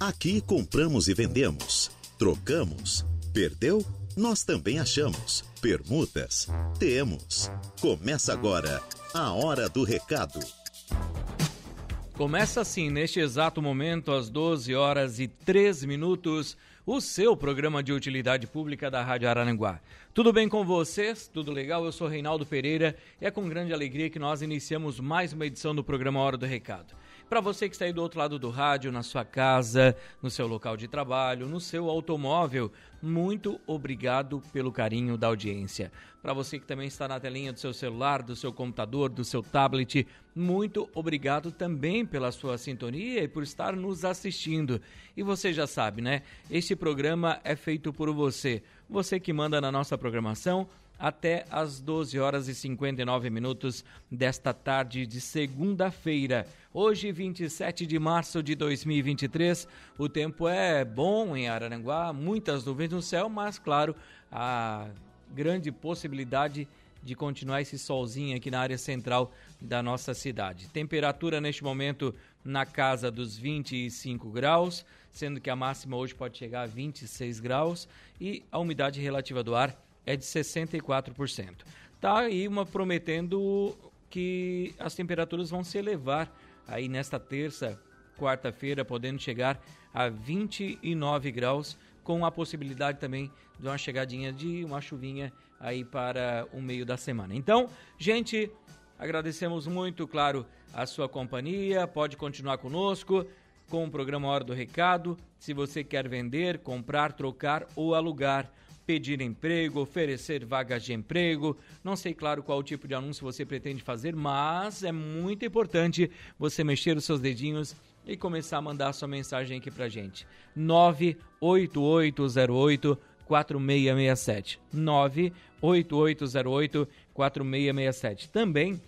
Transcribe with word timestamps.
Aqui 0.00 0.40
compramos 0.40 1.08
e 1.08 1.12
vendemos, 1.12 1.90
trocamos, 2.16 3.04
perdeu? 3.34 3.84
Nós 4.16 4.44
também 4.44 4.78
achamos. 4.78 5.42
Permutas? 5.60 6.46
Temos. 6.78 7.50
Começa 7.80 8.32
agora 8.32 8.80
a 9.12 9.32
Hora 9.32 9.68
do 9.68 9.82
Recado. 9.82 10.38
Começa 12.14 12.60
assim, 12.60 12.90
neste 12.90 13.18
exato 13.18 13.60
momento, 13.60 14.12
às 14.12 14.30
12 14.30 14.72
horas 14.72 15.18
e 15.18 15.26
3 15.26 15.84
minutos, 15.84 16.56
o 16.86 17.00
seu 17.00 17.36
programa 17.36 17.82
de 17.82 17.92
utilidade 17.92 18.46
pública 18.46 18.88
da 18.88 19.02
Rádio 19.02 19.28
Araranguá. 19.28 19.80
Tudo 20.14 20.32
bem 20.32 20.48
com 20.48 20.64
vocês? 20.64 21.26
Tudo 21.26 21.50
legal? 21.50 21.84
Eu 21.84 21.90
sou 21.90 22.06
Reinaldo 22.06 22.46
Pereira 22.46 22.96
e 23.20 23.26
é 23.26 23.32
com 23.32 23.48
grande 23.48 23.72
alegria 23.72 24.08
que 24.08 24.18
nós 24.20 24.42
iniciamos 24.42 25.00
mais 25.00 25.32
uma 25.32 25.46
edição 25.46 25.74
do 25.74 25.82
programa 25.82 26.20
Hora 26.20 26.36
do 26.36 26.46
Recado. 26.46 26.94
Para 27.28 27.42
você 27.42 27.68
que 27.68 27.74
está 27.74 27.84
aí 27.84 27.92
do 27.92 28.00
outro 28.00 28.18
lado 28.18 28.38
do 28.38 28.48
rádio, 28.48 28.90
na 28.90 29.02
sua 29.02 29.22
casa, 29.22 29.94
no 30.22 30.30
seu 30.30 30.46
local 30.46 30.78
de 30.78 30.88
trabalho, 30.88 31.46
no 31.46 31.60
seu 31.60 31.90
automóvel, 31.90 32.72
muito 33.02 33.60
obrigado 33.66 34.42
pelo 34.50 34.72
carinho 34.72 35.18
da 35.18 35.26
audiência. 35.26 35.92
Para 36.22 36.32
você 36.32 36.58
que 36.58 36.64
também 36.64 36.88
está 36.88 37.06
na 37.06 37.20
telinha 37.20 37.52
do 37.52 37.60
seu 37.60 37.74
celular, 37.74 38.22
do 38.22 38.34
seu 38.34 38.50
computador, 38.50 39.10
do 39.10 39.24
seu 39.24 39.42
tablet, 39.42 40.06
muito 40.34 40.88
obrigado 40.94 41.52
também 41.52 42.06
pela 42.06 42.32
sua 42.32 42.56
sintonia 42.56 43.22
e 43.22 43.28
por 43.28 43.42
estar 43.42 43.76
nos 43.76 44.06
assistindo. 44.06 44.80
E 45.14 45.22
você 45.22 45.52
já 45.52 45.66
sabe, 45.66 46.00
né? 46.00 46.22
Este 46.50 46.74
programa 46.74 47.40
é 47.44 47.54
feito 47.54 47.92
por 47.92 48.10
você. 48.10 48.62
Você 48.88 49.20
que 49.20 49.34
manda 49.34 49.60
na 49.60 49.70
nossa 49.70 49.98
programação 49.98 50.66
até 50.98 51.46
às 51.50 51.80
12 51.80 52.18
horas 52.18 52.48
e 52.48 52.54
59 52.54 53.30
minutos 53.30 53.84
desta 54.10 54.52
tarde 54.52 55.06
de 55.06 55.20
segunda-feira. 55.20 56.46
Hoje, 56.74 57.12
27 57.12 57.86
de 57.86 57.98
março 57.98 58.42
de 58.42 58.54
2023, 58.54 59.68
o 59.96 60.08
tempo 60.08 60.48
é 60.48 60.84
bom 60.84 61.36
em 61.36 61.48
Araranguá, 61.48 62.12
muitas 62.12 62.64
nuvens 62.64 62.90
no 62.90 63.00
céu, 63.00 63.28
mas 63.28 63.58
claro, 63.58 63.94
a 64.30 64.88
grande 65.30 65.70
possibilidade 65.70 66.66
de 67.02 67.14
continuar 67.14 67.62
esse 67.62 67.78
solzinho 67.78 68.36
aqui 68.36 68.50
na 68.50 68.60
área 68.60 68.76
central 68.76 69.32
da 69.60 69.82
nossa 69.82 70.12
cidade. 70.14 70.68
Temperatura 70.68 71.40
neste 71.40 71.62
momento 71.62 72.14
na 72.44 72.66
casa 72.66 73.10
dos 73.10 73.36
25 73.36 74.30
graus, 74.30 74.84
sendo 75.12 75.40
que 75.40 75.48
a 75.48 75.56
máxima 75.56 75.96
hoje 75.96 76.14
pode 76.14 76.36
chegar 76.36 76.62
a 76.62 76.66
26 76.66 77.38
graus 77.40 77.88
e 78.20 78.42
a 78.50 78.58
umidade 78.58 79.00
relativa 79.00 79.42
do 79.42 79.54
ar 79.54 79.87
é 80.08 80.16
de 80.16 80.24
64%. 80.24 81.66
Tá 82.00 82.20
aí 82.20 82.48
uma 82.48 82.64
prometendo 82.64 83.76
que 84.08 84.74
as 84.78 84.94
temperaturas 84.94 85.50
vão 85.50 85.62
se 85.62 85.76
elevar 85.76 86.32
aí 86.66 86.88
nesta 86.88 87.20
terça, 87.20 87.78
quarta-feira, 88.16 88.86
podendo 88.86 89.20
chegar 89.20 89.60
a 89.92 90.08
29 90.08 91.30
graus, 91.30 91.76
com 92.02 92.24
a 92.24 92.30
possibilidade 92.30 92.98
também 92.98 93.30
de 93.60 93.66
uma 93.66 93.76
chegadinha 93.76 94.32
de 94.32 94.64
uma 94.64 94.80
chuvinha 94.80 95.30
aí 95.60 95.84
para 95.84 96.48
o 96.54 96.62
meio 96.62 96.86
da 96.86 96.96
semana. 96.96 97.34
Então, 97.34 97.68
gente, 97.98 98.50
agradecemos 98.98 99.66
muito, 99.66 100.08
claro, 100.08 100.46
a 100.72 100.86
sua 100.86 101.06
companhia. 101.06 101.86
Pode 101.86 102.16
continuar 102.16 102.56
conosco 102.56 103.26
com 103.68 103.84
o 103.84 103.90
programa 103.90 104.28
Hora 104.28 104.42
do 104.42 104.54
Recado. 104.54 105.18
Se 105.38 105.52
você 105.52 105.84
quer 105.84 106.08
vender, 106.08 106.60
comprar, 106.60 107.12
trocar 107.12 107.66
ou 107.76 107.94
alugar 107.94 108.50
pedir 108.88 109.20
emprego, 109.20 109.80
oferecer 109.80 110.44
vagas 110.46 110.82
de 110.82 110.94
emprego. 110.94 111.54
Não 111.84 111.94
sei, 111.94 112.14
claro, 112.14 112.42
qual 112.42 112.62
tipo 112.62 112.88
de 112.88 112.94
anúncio 112.94 113.22
você 113.22 113.44
pretende 113.44 113.82
fazer, 113.82 114.16
mas 114.16 114.82
é 114.82 114.90
muito 114.90 115.44
importante 115.44 116.10
você 116.38 116.64
mexer 116.64 116.96
os 116.96 117.04
seus 117.04 117.20
dedinhos 117.20 117.76
e 118.06 118.16
começar 118.16 118.56
a 118.56 118.62
mandar 118.62 118.94
sua 118.94 119.06
mensagem 119.06 119.58
aqui 119.58 119.70
pra 119.70 119.90
gente. 119.90 120.26
98808 120.56 122.98
4667. 123.26 124.58
98808 124.72 126.88
4667. 127.12 128.30
Também 128.30 128.80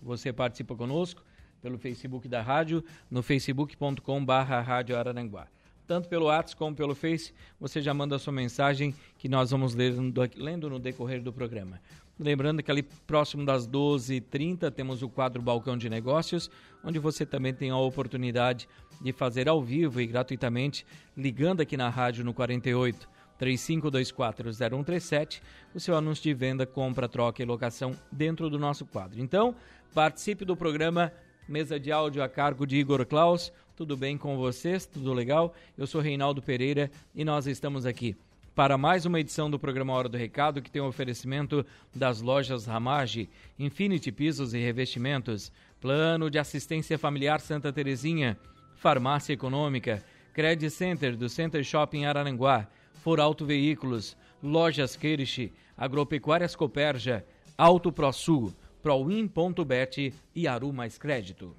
você 0.00 0.32
participa 0.32 0.76
conosco 0.76 1.24
pelo 1.60 1.76
Facebook 1.76 2.28
da 2.28 2.40
rádio, 2.40 2.84
no 3.10 3.20
facebook.com/barra 3.20 4.60
Rádio 4.60 4.96
Araranguá 4.96 5.48
tanto 5.86 6.08
pelo 6.08 6.26
WhatsApp 6.26 6.56
como 6.56 6.74
pelo 6.74 6.94
Face, 6.94 7.32
você 7.60 7.80
já 7.80 7.94
manda 7.94 8.16
a 8.16 8.18
sua 8.18 8.32
mensagem 8.32 8.94
que 9.18 9.28
nós 9.28 9.50
vamos 9.50 9.74
lendo 9.74 10.68
no 10.68 10.78
decorrer 10.78 11.22
do 11.22 11.32
programa. 11.32 11.80
Lembrando 12.18 12.62
que 12.62 12.70
ali 12.70 12.82
próximo 12.82 13.44
das 13.44 13.68
12h30 13.68 14.70
temos 14.70 15.02
o 15.02 15.08
quadro 15.08 15.42
Balcão 15.42 15.76
de 15.76 15.90
Negócios, 15.90 16.50
onde 16.82 16.98
você 16.98 17.26
também 17.26 17.52
tem 17.52 17.70
a 17.70 17.76
oportunidade 17.76 18.66
de 19.00 19.12
fazer 19.12 19.48
ao 19.48 19.62
vivo 19.62 20.00
e 20.00 20.06
gratuitamente, 20.06 20.86
ligando 21.16 21.60
aqui 21.60 21.76
na 21.76 21.90
rádio 21.90 22.24
no 22.24 22.32
48 22.32 23.16
35240137, 23.38 25.42
o 25.74 25.80
seu 25.80 25.96
anúncio 25.96 26.22
de 26.22 26.32
venda, 26.32 26.66
compra, 26.66 27.08
troca 27.08 27.42
e 27.42 27.44
locação 27.44 27.94
dentro 28.10 28.48
do 28.48 28.58
nosso 28.58 28.86
quadro. 28.86 29.20
Então, 29.20 29.54
participe 29.94 30.44
do 30.44 30.56
programa 30.56 31.12
Mesa 31.48 31.78
de 31.78 31.92
áudio 31.92 32.22
a 32.22 32.28
cargo 32.28 32.66
de 32.66 32.76
Igor 32.76 33.06
Klaus. 33.06 33.52
Tudo 33.76 33.96
bem 33.96 34.18
com 34.18 34.36
vocês? 34.36 34.84
Tudo 34.84 35.12
legal? 35.12 35.54
Eu 35.78 35.86
sou 35.86 36.00
Reinaldo 36.00 36.42
Pereira 36.42 36.90
e 37.14 37.24
nós 37.24 37.46
estamos 37.46 37.86
aqui 37.86 38.16
para 38.56 38.78
mais 38.78 39.04
uma 39.04 39.20
edição 39.20 39.50
do 39.50 39.58
programa 39.58 39.92
Hora 39.92 40.08
do 40.08 40.16
Recado, 40.16 40.62
que 40.62 40.70
tem 40.70 40.80
um 40.80 40.86
oferecimento 40.86 41.64
das 41.94 42.22
lojas 42.22 42.64
Ramage, 42.64 43.28
Infinity 43.58 44.10
Pisos 44.10 44.54
e 44.54 44.58
Revestimentos, 44.58 45.52
Plano 45.78 46.30
de 46.30 46.38
Assistência 46.38 46.98
Familiar 46.98 47.38
Santa 47.38 47.70
Terezinha, 47.70 48.36
Farmácia 48.74 49.34
Econômica, 49.34 50.02
Credit 50.32 50.70
Center 50.70 51.16
do 51.16 51.28
Center 51.28 51.62
Shopping 51.62 52.06
Araranguá, 52.06 52.66
For 52.94 53.20
Auto 53.20 53.44
Veículos, 53.44 54.16
Lojas 54.42 54.96
Queirish, 54.96 55.52
Agropecuárias 55.76 56.56
Coperja, 56.56 57.24
Auto 57.58 57.92
ProSul, 57.92 58.52
Proin.bet 58.86 60.14
e 60.32 60.46
Aru 60.46 60.72
Mais 60.72 60.96
Crédito. 60.96 61.56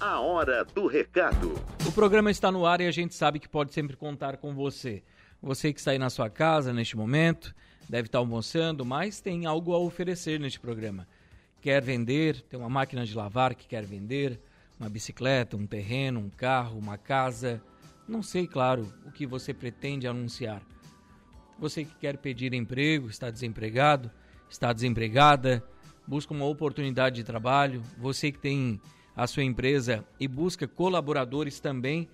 A 0.00 0.18
hora 0.18 0.64
do 0.64 0.88
recado. 0.88 1.54
O 1.86 1.92
programa 1.92 2.28
está 2.28 2.50
no 2.50 2.66
ar 2.66 2.80
e 2.80 2.88
a 2.88 2.90
gente 2.90 3.14
sabe 3.14 3.38
que 3.38 3.48
pode 3.48 3.72
sempre 3.72 3.96
contar 3.96 4.38
com 4.38 4.52
você. 4.52 5.04
Você 5.40 5.72
que 5.72 5.78
está 5.78 5.92
aí 5.92 5.98
na 5.98 6.10
sua 6.10 6.28
casa 6.28 6.72
neste 6.72 6.96
momento, 6.96 7.54
deve 7.88 8.08
estar 8.08 8.18
almoçando, 8.18 8.84
mas 8.84 9.20
tem 9.20 9.46
algo 9.46 9.72
a 9.74 9.78
oferecer 9.78 10.40
neste 10.40 10.58
programa. 10.58 11.06
Quer 11.60 11.80
vender, 11.80 12.40
tem 12.40 12.58
uma 12.58 12.68
máquina 12.68 13.06
de 13.06 13.14
lavar 13.14 13.54
que 13.54 13.68
quer 13.68 13.84
vender, 13.84 14.40
uma 14.80 14.88
bicicleta, 14.88 15.56
um 15.56 15.68
terreno, 15.68 16.18
um 16.18 16.30
carro, 16.30 16.80
uma 16.80 16.98
casa. 16.98 17.62
Não 18.08 18.24
sei, 18.24 18.44
claro, 18.44 18.92
o 19.06 19.12
que 19.12 19.24
você 19.24 19.54
pretende 19.54 20.08
anunciar. 20.08 20.60
Você 21.60 21.84
que 21.84 21.94
quer 21.94 22.16
pedir 22.16 22.52
emprego, 22.54 23.08
está 23.08 23.30
desempregado, 23.30 24.10
está 24.50 24.72
desempregada, 24.72 25.62
busca 26.06 26.32
uma 26.32 26.44
oportunidade 26.44 27.16
de 27.16 27.24
trabalho, 27.24 27.82
você 27.98 28.30
que 28.30 28.38
tem 28.38 28.80
a 29.14 29.26
sua 29.26 29.42
empresa 29.42 30.04
e 30.20 30.28
busca 30.28 30.68
colaboradores 30.68 31.58
também 31.58 32.08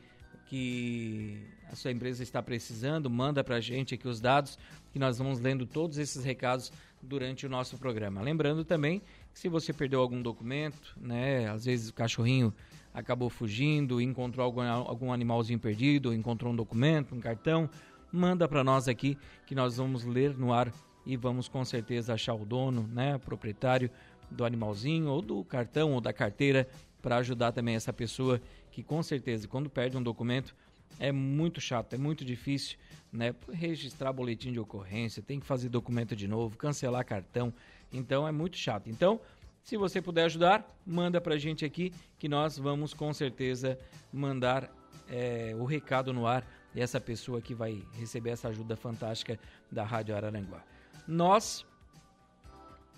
que 0.47 1.41
a 1.71 1.75
sua 1.75 1.91
empresa 1.91 2.23
está 2.23 2.43
precisando, 2.43 3.09
manda 3.09 3.43
para 3.43 3.57
a 3.57 3.61
gente 3.61 3.95
aqui 3.95 4.07
os 4.07 4.21
dados 4.21 4.59
que 4.93 4.99
nós 4.99 5.19
vamos 5.19 5.41
lendo 5.41 5.65
todos 5.65 5.97
esses 5.97 6.23
recados 6.23 6.71
durante 7.03 7.47
o 7.47 7.49
nosso 7.49 7.79
programa. 7.79 8.21
Lembrando 8.21 8.65
também 8.65 9.01
que 9.33 9.41
se 9.41 9.49
você 9.49 9.73
perdeu 9.73 10.01
algum 10.01 10.21
documento, 10.21 10.95
né, 11.01 11.49
às 11.49 11.65
vezes 11.65 11.89
o 11.89 11.95
cachorrinho 11.95 12.53
acabou 12.93 13.31
fugindo, 13.31 14.01
encontrou 14.01 14.45
algum, 14.45 14.61
algum 14.61 15.13
animalzinho 15.13 15.59
perdido, 15.59 16.13
encontrou 16.13 16.53
um 16.53 16.57
documento, 16.57 17.15
um 17.15 17.21
cartão, 17.21 17.69
manda 18.13 18.47
para 18.47 18.63
nós 18.63 18.87
aqui 18.87 19.17
que 19.47 19.55
nós 19.55 19.79
vamos 19.79 20.05
ler 20.05 20.37
no 20.37 20.53
ar 20.53 20.71
e 21.05 21.17
vamos 21.17 21.49
com 21.49 21.65
certeza 21.65 22.15
achar 22.15 22.35
o 22.35 22.45
dono, 22.45 22.87
né, 22.89 23.19
proprietário 23.19 23.91
do 24.31 24.45
animalzinho 24.45 25.09
ou 25.09 25.21
do 25.21 25.45
cartão 25.45 25.93
ou 25.93 26.01
da 26.01 26.13
carteira 26.13 26.69
para 27.01 27.17
ajudar 27.17 27.53
também 27.53 27.75
essa 27.75 27.93
pessoa 27.93 28.41
que 28.71 28.83
com 28.83 29.03
certeza 29.03 29.49
quando 29.49 29.69
perde 29.69 29.97
um 29.97 30.03
documento 30.03 30.55
é 30.99 31.11
muito 31.11 31.61
chato, 31.61 31.95
é 31.95 31.99
muito 31.99 32.25
difícil, 32.25 32.79
né, 33.13 33.35
registrar 33.51 34.13
boletim 34.13 34.53
de 34.53 34.61
ocorrência, 34.61 35.23
tem 35.23 35.41
que 35.41 35.47
fazer 35.47 35.69
documento 35.69 36.15
de 36.15 36.29
novo, 36.29 36.57
cancelar 36.57 37.05
cartão, 37.05 37.53
então 37.93 38.27
é 38.27 38.33
muito 38.33 38.57
chato. 38.57 38.89
Então, 38.89 39.21
se 39.63 39.77
você 39.77 40.03
puder 40.03 40.25
ajudar, 40.25 40.67
manda 40.85 41.21
para 41.21 41.35
a 41.35 41.39
gente 41.39 41.65
aqui 41.65 41.93
que 42.19 42.29
nós 42.29 42.59
vamos 42.59 42.93
com 42.93 43.13
certeza 43.13 43.79
mandar 44.13 44.71
é, 45.09 45.55
o 45.59 45.65
recado 45.65 46.13
no 46.13 46.27
ar 46.27 46.47
e 46.75 46.81
essa 46.81 47.01
pessoa 47.01 47.41
que 47.41 47.55
vai 47.55 47.83
receber 47.93 48.31
essa 48.31 48.49
ajuda 48.49 48.77
fantástica 48.77 49.39
da 49.71 49.85
Rádio 49.85 50.17
Araranguá. 50.17 50.72
Nós 51.07 51.67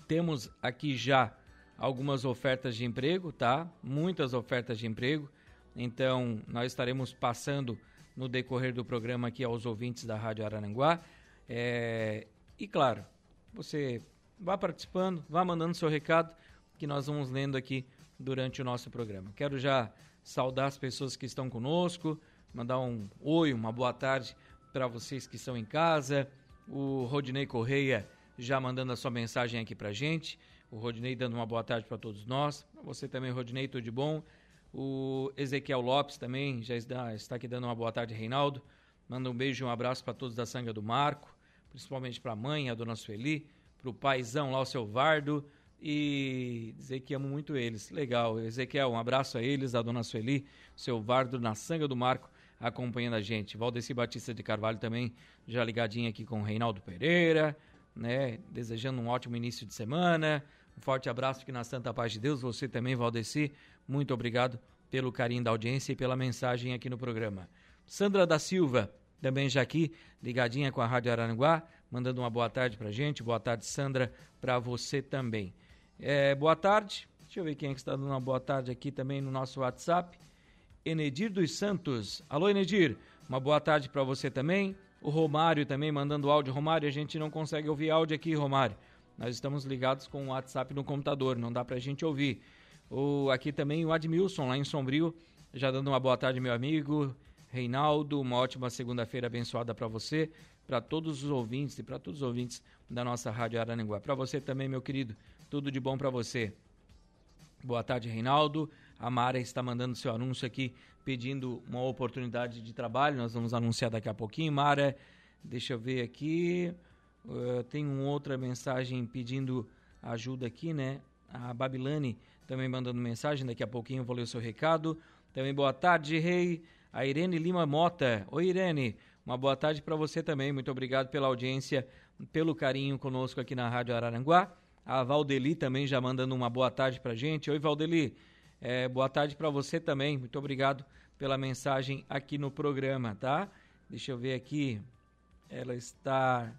temos 0.07 0.49
aqui 0.61 0.95
já 0.95 1.35
algumas 1.77 2.25
ofertas 2.25 2.75
de 2.75 2.85
emprego, 2.85 3.31
tá? 3.31 3.67
Muitas 3.81 4.33
ofertas 4.33 4.77
de 4.77 4.87
emprego. 4.87 5.29
Então, 5.75 6.41
nós 6.47 6.71
estaremos 6.71 7.13
passando 7.13 7.77
no 8.15 8.27
decorrer 8.27 8.73
do 8.73 8.85
programa 8.85 9.27
aqui 9.27 9.43
aos 9.43 9.65
ouvintes 9.65 10.05
da 10.05 10.15
Rádio 10.15 10.45
Araranguá. 10.45 11.01
É... 11.49 12.27
E 12.57 12.67
claro, 12.67 13.05
você 13.53 14.01
vá 14.39 14.57
participando, 14.57 15.23
vá 15.29 15.43
mandando 15.43 15.73
seu 15.73 15.89
recado, 15.89 16.33
que 16.77 16.87
nós 16.87 17.07
vamos 17.07 17.29
lendo 17.29 17.57
aqui 17.57 17.85
durante 18.17 18.61
o 18.61 18.65
nosso 18.65 18.89
programa. 18.89 19.31
Quero 19.35 19.57
já 19.59 19.91
saudar 20.23 20.67
as 20.67 20.77
pessoas 20.77 21.15
que 21.15 21.25
estão 21.25 21.49
conosco, 21.49 22.19
mandar 22.53 22.79
um 22.79 23.09
oi, 23.19 23.51
uma 23.53 23.71
boa 23.71 23.91
tarde 23.91 24.35
para 24.71 24.87
vocês 24.87 25.27
que 25.27 25.35
estão 25.35 25.57
em 25.57 25.65
casa. 25.65 26.29
O 26.67 27.05
Rodinei 27.05 27.45
Correia 27.45 28.07
já 28.39 28.59
mandando 28.59 28.91
a 28.91 28.95
sua 28.95 29.11
mensagem 29.11 29.59
aqui 29.59 29.75
para 29.75 29.93
gente. 29.93 30.39
O 30.71 30.77
Rodinei 30.77 31.15
dando 31.15 31.35
uma 31.35 31.45
boa 31.45 31.63
tarde 31.63 31.85
para 31.85 31.97
todos 31.97 32.25
nós. 32.25 32.65
Você 32.83 33.07
também, 33.07 33.31
Rodinei, 33.31 33.67
tudo 33.67 33.83
de 33.83 33.91
bom. 33.91 34.23
O 34.73 35.31
Ezequiel 35.37 35.79
Lopes 35.79 36.17
também 36.17 36.63
já 36.63 36.75
está, 36.75 37.11
aqui 37.29 37.47
dando 37.47 37.65
uma 37.65 37.75
boa 37.75 37.91
tarde, 37.91 38.15
Reinaldo. 38.15 38.61
Manda 39.07 39.29
um 39.29 39.33
beijo 39.33 39.63
e 39.63 39.67
um 39.67 39.69
abraço 39.69 40.03
para 40.03 40.13
todos 40.13 40.35
da 40.35 40.45
Sanga 40.45 40.73
do 40.73 40.81
Marco, 40.81 41.33
principalmente 41.69 42.19
para 42.19 42.31
a 42.31 42.35
mãe, 42.35 42.69
a 42.69 42.73
dona 42.73 42.95
Sueli, 42.95 43.47
para 43.79 43.89
o 43.91 43.93
paizão 43.93 44.51
lá, 44.51 44.59
o 44.59 44.65
seu 44.65 44.87
Vardo, 44.87 45.45
e 45.79 46.73
dizer 46.77 47.01
que 47.01 47.13
amo 47.13 47.27
muito 47.27 47.55
eles. 47.55 47.91
Legal, 47.91 48.39
Ezequiel, 48.39 48.89
um 48.89 48.97
abraço 48.97 49.37
a 49.37 49.43
eles, 49.43 49.75
a 49.75 49.83
dona 49.83 50.03
Sueli, 50.03 50.47
seu 50.75 50.99
Vardo 50.99 51.39
na 51.39 51.53
Sanga 51.53 51.87
do 51.87 51.95
Marco, 51.95 52.29
acompanhando 52.59 53.15
a 53.15 53.21
gente. 53.21 53.57
Valdeci 53.57 53.93
Batista 53.93 54.33
de 54.33 54.43
Carvalho 54.43 54.77
também, 54.77 55.13
já 55.47 55.63
ligadinho 55.63 56.09
aqui 56.09 56.25
com 56.25 56.41
o 56.41 56.43
Reinaldo 56.43 56.81
Pereira, 56.81 57.57
né? 57.95 58.39
Desejando 58.51 59.01
um 59.01 59.07
ótimo 59.07 59.35
início 59.35 59.65
de 59.65 59.73
semana. 59.73 60.43
Um 60.77 60.81
forte 60.81 61.09
abraço 61.09 61.41
aqui 61.41 61.51
na 61.51 61.63
Santa 61.63 61.93
Paz 61.93 62.11
de 62.11 62.19
Deus. 62.19 62.41
Você 62.41 62.67
também, 62.67 62.95
Valdeci, 62.95 63.51
muito 63.87 64.13
obrigado 64.13 64.59
pelo 64.89 65.11
carinho 65.11 65.43
da 65.43 65.51
audiência 65.51 65.93
e 65.93 65.95
pela 65.95 66.15
mensagem 66.15 66.73
aqui 66.73 66.89
no 66.89 66.97
programa. 66.97 67.49
Sandra 67.85 68.25
da 68.25 68.39
Silva, 68.39 68.91
também 69.21 69.49
já 69.49 69.61
aqui, 69.61 69.93
ligadinha 70.21 70.71
com 70.71 70.81
a 70.81 70.85
Rádio 70.85 71.11
Araranguá, 71.11 71.63
mandando 71.89 72.21
uma 72.21 72.29
boa 72.29 72.49
tarde 72.49 72.77
pra 72.77 72.91
gente. 72.91 73.23
Boa 73.23 73.39
tarde, 73.39 73.65
Sandra, 73.65 74.11
para 74.41 74.59
você 74.59 75.01
também. 75.01 75.53
É, 75.99 76.35
boa 76.35 76.55
tarde. 76.55 77.07
Deixa 77.21 77.39
eu 77.39 77.43
ver 77.43 77.55
quem 77.55 77.71
é 77.71 77.73
que 77.73 77.79
está 77.79 77.91
dando 77.91 78.07
uma 78.07 78.19
boa 78.19 78.39
tarde 78.39 78.71
aqui 78.71 78.91
também 78.91 79.21
no 79.21 79.31
nosso 79.31 79.61
WhatsApp. 79.61 80.17
Enedir 80.85 81.31
dos 81.31 81.53
Santos. 81.53 82.21
Alô, 82.29 82.47
Enedir. 82.47 82.95
Uma 83.27 83.39
boa 83.39 83.59
tarde 83.59 83.89
para 83.89 84.03
você 84.03 84.29
também. 84.29 84.75
O 85.01 85.09
Romário 85.09 85.65
também 85.65 85.91
mandando 85.91 86.29
áudio. 86.29 86.53
Romário, 86.53 86.87
a 86.87 86.91
gente 86.91 87.17
não 87.17 87.31
consegue 87.31 87.67
ouvir 87.67 87.89
áudio 87.89 88.13
aqui, 88.13 88.35
Romário. 88.35 88.77
Nós 89.17 89.33
estamos 89.33 89.65
ligados 89.65 90.07
com 90.07 90.27
o 90.27 90.29
WhatsApp 90.29 90.75
no 90.75 90.83
computador, 90.83 91.39
não 91.39 91.51
dá 91.51 91.65
para 91.65 91.77
a 91.77 91.79
gente 91.79 92.05
ouvir. 92.05 92.39
O, 92.87 93.31
aqui 93.31 93.51
também 93.51 93.83
o 93.83 93.91
Admilson, 93.91 94.47
lá 94.47 94.55
em 94.59 94.63
Sombrio, 94.63 95.15
já 95.55 95.71
dando 95.71 95.87
uma 95.87 95.99
boa 95.99 96.15
tarde, 96.17 96.39
meu 96.39 96.53
amigo. 96.53 97.15
Reinaldo, 97.49 98.21
uma 98.21 98.35
ótima 98.35 98.69
segunda-feira 98.69 99.25
abençoada 99.25 99.73
para 99.73 99.87
você, 99.87 100.29
para 100.67 100.79
todos 100.79 101.23
os 101.23 101.31
ouvintes 101.31 101.79
e 101.79 101.83
para 101.83 101.97
todos 101.97 102.21
os 102.21 102.27
ouvintes 102.27 102.61
da 102.87 103.03
nossa 103.03 103.31
Rádio 103.31 103.59
Araranguá. 103.59 103.99
Para 103.99 104.13
você 104.13 104.39
também, 104.39 104.69
meu 104.69 104.83
querido, 104.83 105.15
tudo 105.49 105.71
de 105.71 105.79
bom 105.79 105.97
para 105.97 106.11
você. 106.11 106.53
Boa 107.63 107.83
tarde, 107.83 108.07
Reinaldo. 108.07 108.69
A 108.99 109.09
Mara 109.09 109.39
está 109.39 109.61
mandando 109.61 109.95
seu 109.95 110.13
anúncio 110.13 110.45
aqui, 110.45 110.73
pedindo 111.03 111.61
uma 111.67 111.81
oportunidade 111.81 112.61
de 112.61 112.73
trabalho. 112.73 113.17
Nós 113.17 113.33
vamos 113.33 113.53
anunciar 113.53 113.91
daqui 113.91 114.09
a 114.09 114.13
pouquinho. 114.13 114.51
Mara, 114.51 114.95
deixa 115.43 115.73
eu 115.73 115.79
ver 115.79 116.01
aqui. 116.01 116.73
Uh, 117.25 117.63
tem 117.63 117.85
uma 117.85 118.09
outra 118.09 118.37
mensagem 118.37 119.05
pedindo 119.05 119.67
ajuda 120.01 120.47
aqui, 120.47 120.73
né? 120.73 121.01
A 121.29 121.53
Babilane 121.53 122.17
também 122.47 122.67
mandando 122.67 122.99
mensagem. 122.99 123.45
Daqui 123.45 123.63
a 123.63 123.67
pouquinho 123.67 124.01
eu 124.01 124.05
vou 124.05 124.15
ler 124.15 124.23
o 124.23 124.27
seu 124.27 124.39
recado. 124.39 124.97
Também 125.33 125.53
boa 125.53 125.73
tarde, 125.73 126.17
Rei. 126.17 126.63
A 126.93 127.05
Irene 127.05 127.37
Lima 127.37 127.65
Mota. 127.65 128.25
Oi, 128.31 128.47
Irene. 128.47 128.95
Uma 129.25 129.37
boa 129.37 129.55
tarde 129.55 129.81
para 129.81 129.95
você 129.95 130.23
também. 130.23 130.53
Muito 130.53 130.71
obrigado 130.71 131.09
pela 131.09 131.27
audiência, 131.27 131.87
pelo 132.31 132.55
carinho 132.55 132.97
conosco 132.97 133.41
aqui 133.41 133.55
na 133.55 133.67
Rádio 133.67 133.95
Araranguá. 133.95 134.53
A 134.85 135.03
Valdeli 135.03 135.55
também 135.55 135.87
já 135.87 135.99
mandando 135.99 136.33
uma 136.35 136.49
boa 136.49 136.69
tarde 136.69 137.01
para 137.01 137.15
gente. 137.15 137.49
Oi, 137.49 137.59
Valdeli. 137.59 138.15
É, 138.67 138.89
boa 138.89 139.07
tarde 139.07 139.35
para 139.35 139.47
você 139.47 139.79
também. 139.79 140.17
Muito 140.17 140.39
obrigado 140.39 140.83
pela 141.19 141.37
mensagem 141.37 142.03
aqui 142.09 142.35
no 142.35 142.49
programa, 142.49 143.13
tá? 143.13 143.47
Deixa 143.87 144.11
eu 144.11 144.17
ver 144.17 144.33
aqui. 144.33 144.81
Ela 145.47 145.75
está. 145.75 146.51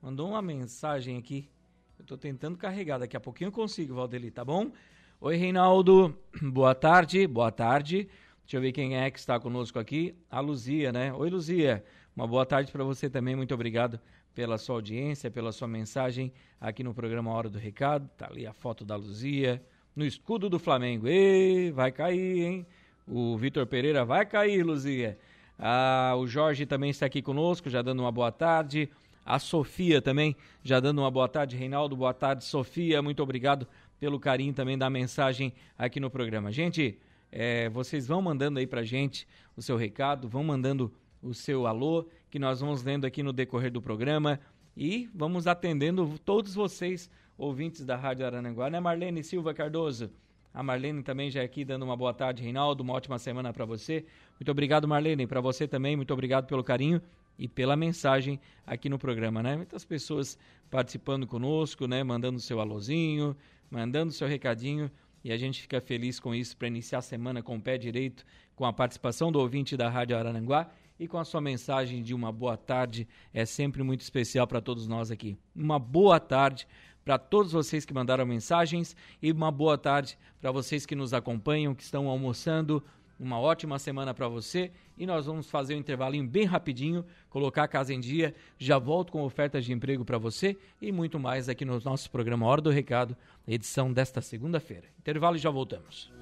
Mandou 0.00 0.30
uma 0.30 0.40
mensagem 0.40 1.18
aqui. 1.18 1.50
Eu 1.98 2.02
estou 2.04 2.16
tentando 2.16 2.56
carregar. 2.56 2.96
Daqui 2.96 3.14
a 3.14 3.20
pouquinho 3.20 3.48
eu 3.48 3.52
consigo, 3.52 3.94
Valdeli, 3.94 4.30
tá 4.30 4.42
bom? 4.42 4.72
Oi, 5.20 5.36
Reinaldo. 5.36 6.16
Boa 6.40 6.74
tarde. 6.74 7.26
Boa 7.26 7.52
tarde. 7.52 8.08
Deixa 8.40 8.56
eu 8.56 8.62
ver 8.62 8.72
quem 8.72 8.96
é 8.96 9.10
que 9.10 9.18
está 9.18 9.38
conosco 9.38 9.78
aqui. 9.78 10.14
A 10.30 10.40
Luzia, 10.40 10.90
né? 10.90 11.12
Oi, 11.12 11.28
Luzia. 11.28 11.84
Uma 12.16 12.26
boa 12.26 12.46
tarde 12.46 12.72
para 12.72 12.84
você 12.84 13.10
também. 13.10 13.36
Muito 13.36 13.52
obrigado 13.52 14.00
pela 14.34 14.56
sua 14.56 14.76
audiência, 14.76 15.30
pela 15.30 15.52
sua 15.52 15.68
mensagem 15.68 16.32
aqui 16.58 16.82
no 16.82 16.94
programa 16.94 17.30
Hora 17.30 17.50
do 17.50 17.58
Recado. 17.58 18.08
Tá 18.16 18.28
ali 18.30 18.46
a 18.46 18.54
foto 18.54 18.82
da 18.82 18.96
Luzia 18.96 19.62
no 19.94 20.04
escudo 20.04 20.48
do 20.48 20.58
Flamengo. 20.58 21.08
Ei, 21.08 21.70
vai 21.70 21.90
cair, 21.92 22.42
hein? 22.42 22.66
O 23.06 23.36
Vitor 23.36 23.66
Pereira 23.66 24.04
vai 24.04 24.24
cair, 24.24 24.64
Luzia. 24.64 25.18
Ah, 25.58 26.14
o 26.16 26.26
Jorge 26.26 26.64
também 26.64 26.90
está 26.90 27.06
aqui 27.06 27.20
conosco, 27.20 27.68
já 27.68 27.82
dando 27.82 28.00
uma 28.00 28.12
boa 28.12 28.32
tarde. 28.32 28.88
A 29.24 29.38
Sofia 29.38 30.00
também, 30.00 30.34
já 30.62 30.80
dando 30.80 31.00
uma 31.00 31.10
boa 31.10 31.28
tarde. 31.28 31.56
Reinaldo, 31.56 31.96
boa 31.96 32.14
tarde. 32.14 32.44
Sofia, 32.44 33.02
muito 33.02 33.22
obrigado 33.22 33.66
pelo 33.98 34.18
carinho 34.18 34.54
também 34.54 34.78
da 34.78 34.88
mensagem 34.88 35.52
aqui 35.76 36.00
no 36.00 36.10
programa. 36.10 36.50
Gente, 36.50 36.98
é, 37.30 37.68
vocês 37.68 38.06
vão 38.06 38.22
mandando 38.22 38.58
aí 38.58 38.66
pra 38.66 38.82
gente 38.82 39.28
o 39.56 39.62
seu 39.62 39.76
recado, 39.76 40.28
vão 40.28 40.42
mandando 40.42 40.92
o 41.22 41.34
seu 41.34 41.66
alô, 41.66 42.08
que 42.30 42.38
nós 42.38 42.60
vamos 42.60 42.82
lendo 42.82 43.04
aqui 43.04 43.22
no 43.22 43.32
decorrer 43.32 43.70
do 43.70 43.82
programa 43.82 44.40
e 44.76 45.08
vamos 45.14 45.46
atendendo 45.46 46.18
todos 46.24 46.54
vocês, 46.54 47.10
ouvintes 47.40 47.86
da 47.86 47.96
Rádio 47.96 48.26
Arananguá, 48.26 48.68
né, 48.68 48.78
Marlene 48.78 49.24
Silva 49.24 49.54
Cardoso? 49.54 50.10
A 50.52 50.62
Marlene 50.62 51.02
também 51.02 51.30
já 51.30 51.42
aqui 51.42 51.64
dando 51.64 51.84
uma 51.84 51.96
boa 51.96 52.12
tarde, 52.12 52.42
Reinaldo, 52.42 52.82
uma 52.82 52.92
ótima 52.92 53.18
semana 53.18 53.50
para 53.50 53.64
você. 53.64 54.04
Muito 54.38 54.50
obrigado, 54.50 54.86
Marlene, 54.86 55.26
para 55.26 55.40
você 55.40 55.66
também, 55.66 55.96
muito 55.96 56.12
obrigado 56.12 56.46
pelo 56.46 56.62
carinho 56.62 57.00
e 57.38 57.48
pela 57.48 57.76
mensagem 57.76 58.38
aqui 58.66 58.90
no 58.90 58.98
programa, 58.98 59.42
né? 59.42 59.56
Muitas 59.56 59.86
pessoas 59.86 60.38
participando 60.70 61.26
conosco, 61.26 61.86
né, 61.86 62.04
mandando 62.04 62.38
seu 62.38 62.60
alôzinho, 62.60 63.34
mandando 63.70 64.12
seu 64.12 64.28
recadinho, 64.28 64.90
e 65.24 65.32
a 65.32 65.36
gente 65.36 65.62
fica 65.62 65.80
feliz 65.80 66.20
com 66.20 66.34
isso 66.34 66.54
para 66.56 66.68
iniciar 66.68 66.98
a 66.98 67.02
semana 67.02 67.42
com 67.42 67.56
o 67.56 67.60
pé 67.60 67.78
direito, 67.78 68.24
com 68.54 68.66
a 68.66 68.72
participação 68.72 69.32
do 69.32 69.38
ouvinte 69.38 69.76
da 69.76 69.88
Rádio 69.88 70.16
Arananguá 70.16 70.70
e 70.98 71.08
com 71.08 71.16
a 71.16 71.24
sua 71.24 71.40
mensagem 71.40 72.02
de 72.02 72.14
uma 72.14 72.30
boa 72.30 72.58
tarde. 72.58 73.08
É 73.32 73.46
sempre 73.46 73.82
muito 73.82 74.02
especial 74.02 74.46
para 74.46 74.60
todos 74.60 74.86
nós 74.86 75.10
aqui. 75.10 75.38
Uma 75.56 75.78
boa 75.78 76.20
tarde 76.20 76.66
para 77.10 77.18
todos 77.18 77.50
vocês 77.50 77.84
que 77.84 77.92
mandaram 77.92 78.24
mensagens 78.24 78.94
e 79.20 79.32
uma 79.32 79.50
boa 79.50 79.76
tarde 79.76 80.16
para 80.40 80.52
vocês 80.52 80.86
que 80.86 80.94
nos 80.94 81.12
acompanham, 81.12 81.74
que 81.74 81.82
estão 81.82 82.08
almoçando. 82.08 82.80
Uma 83.18 83.36
ótima 83.40 83.80
semana 83.80 84.14
para 84.14 84.28
você 84.28 84.70
e 84.96 85.04
nós 85.04 85.26
vamos 85.26 85.50
fazer 85.50 85.74
um 85.74 85.78
intervalinho 85.78 86.24
bem 86.24 86.44
rapidinho, 86.44 87.04
colocar 87.28 87.64
a 87.64 87.68
casa 87.68 87.92
em 87.92 87.98
dia. 87.98 88.32
Já 88.56 88.78
volto 88.78 89.10
com 89.10 89.24
ofertas 89.24 89.64
de 89.64 89.72
emprego 89.72 90.04
para 90.04 90.18
você 90.18 90.56
e 90.80 90.92
muito 90.92 91.18
mais 91.18 91.48
aqui 91.48 91.64
no 91.64 91.80
nosso 91.80 92.08
programa 92.12 92.46
Hora 92.46 92.62
do 92.62 92.70
Recado, 92.70 93.16
edição 93.44 93.92
desta 93.92 94.20
segunda-feira. 94.20 94.86
Intervalo 95.00 95.34
e 95.34 95.40
já 95.40 95.50
voltamos. 95.50 96.12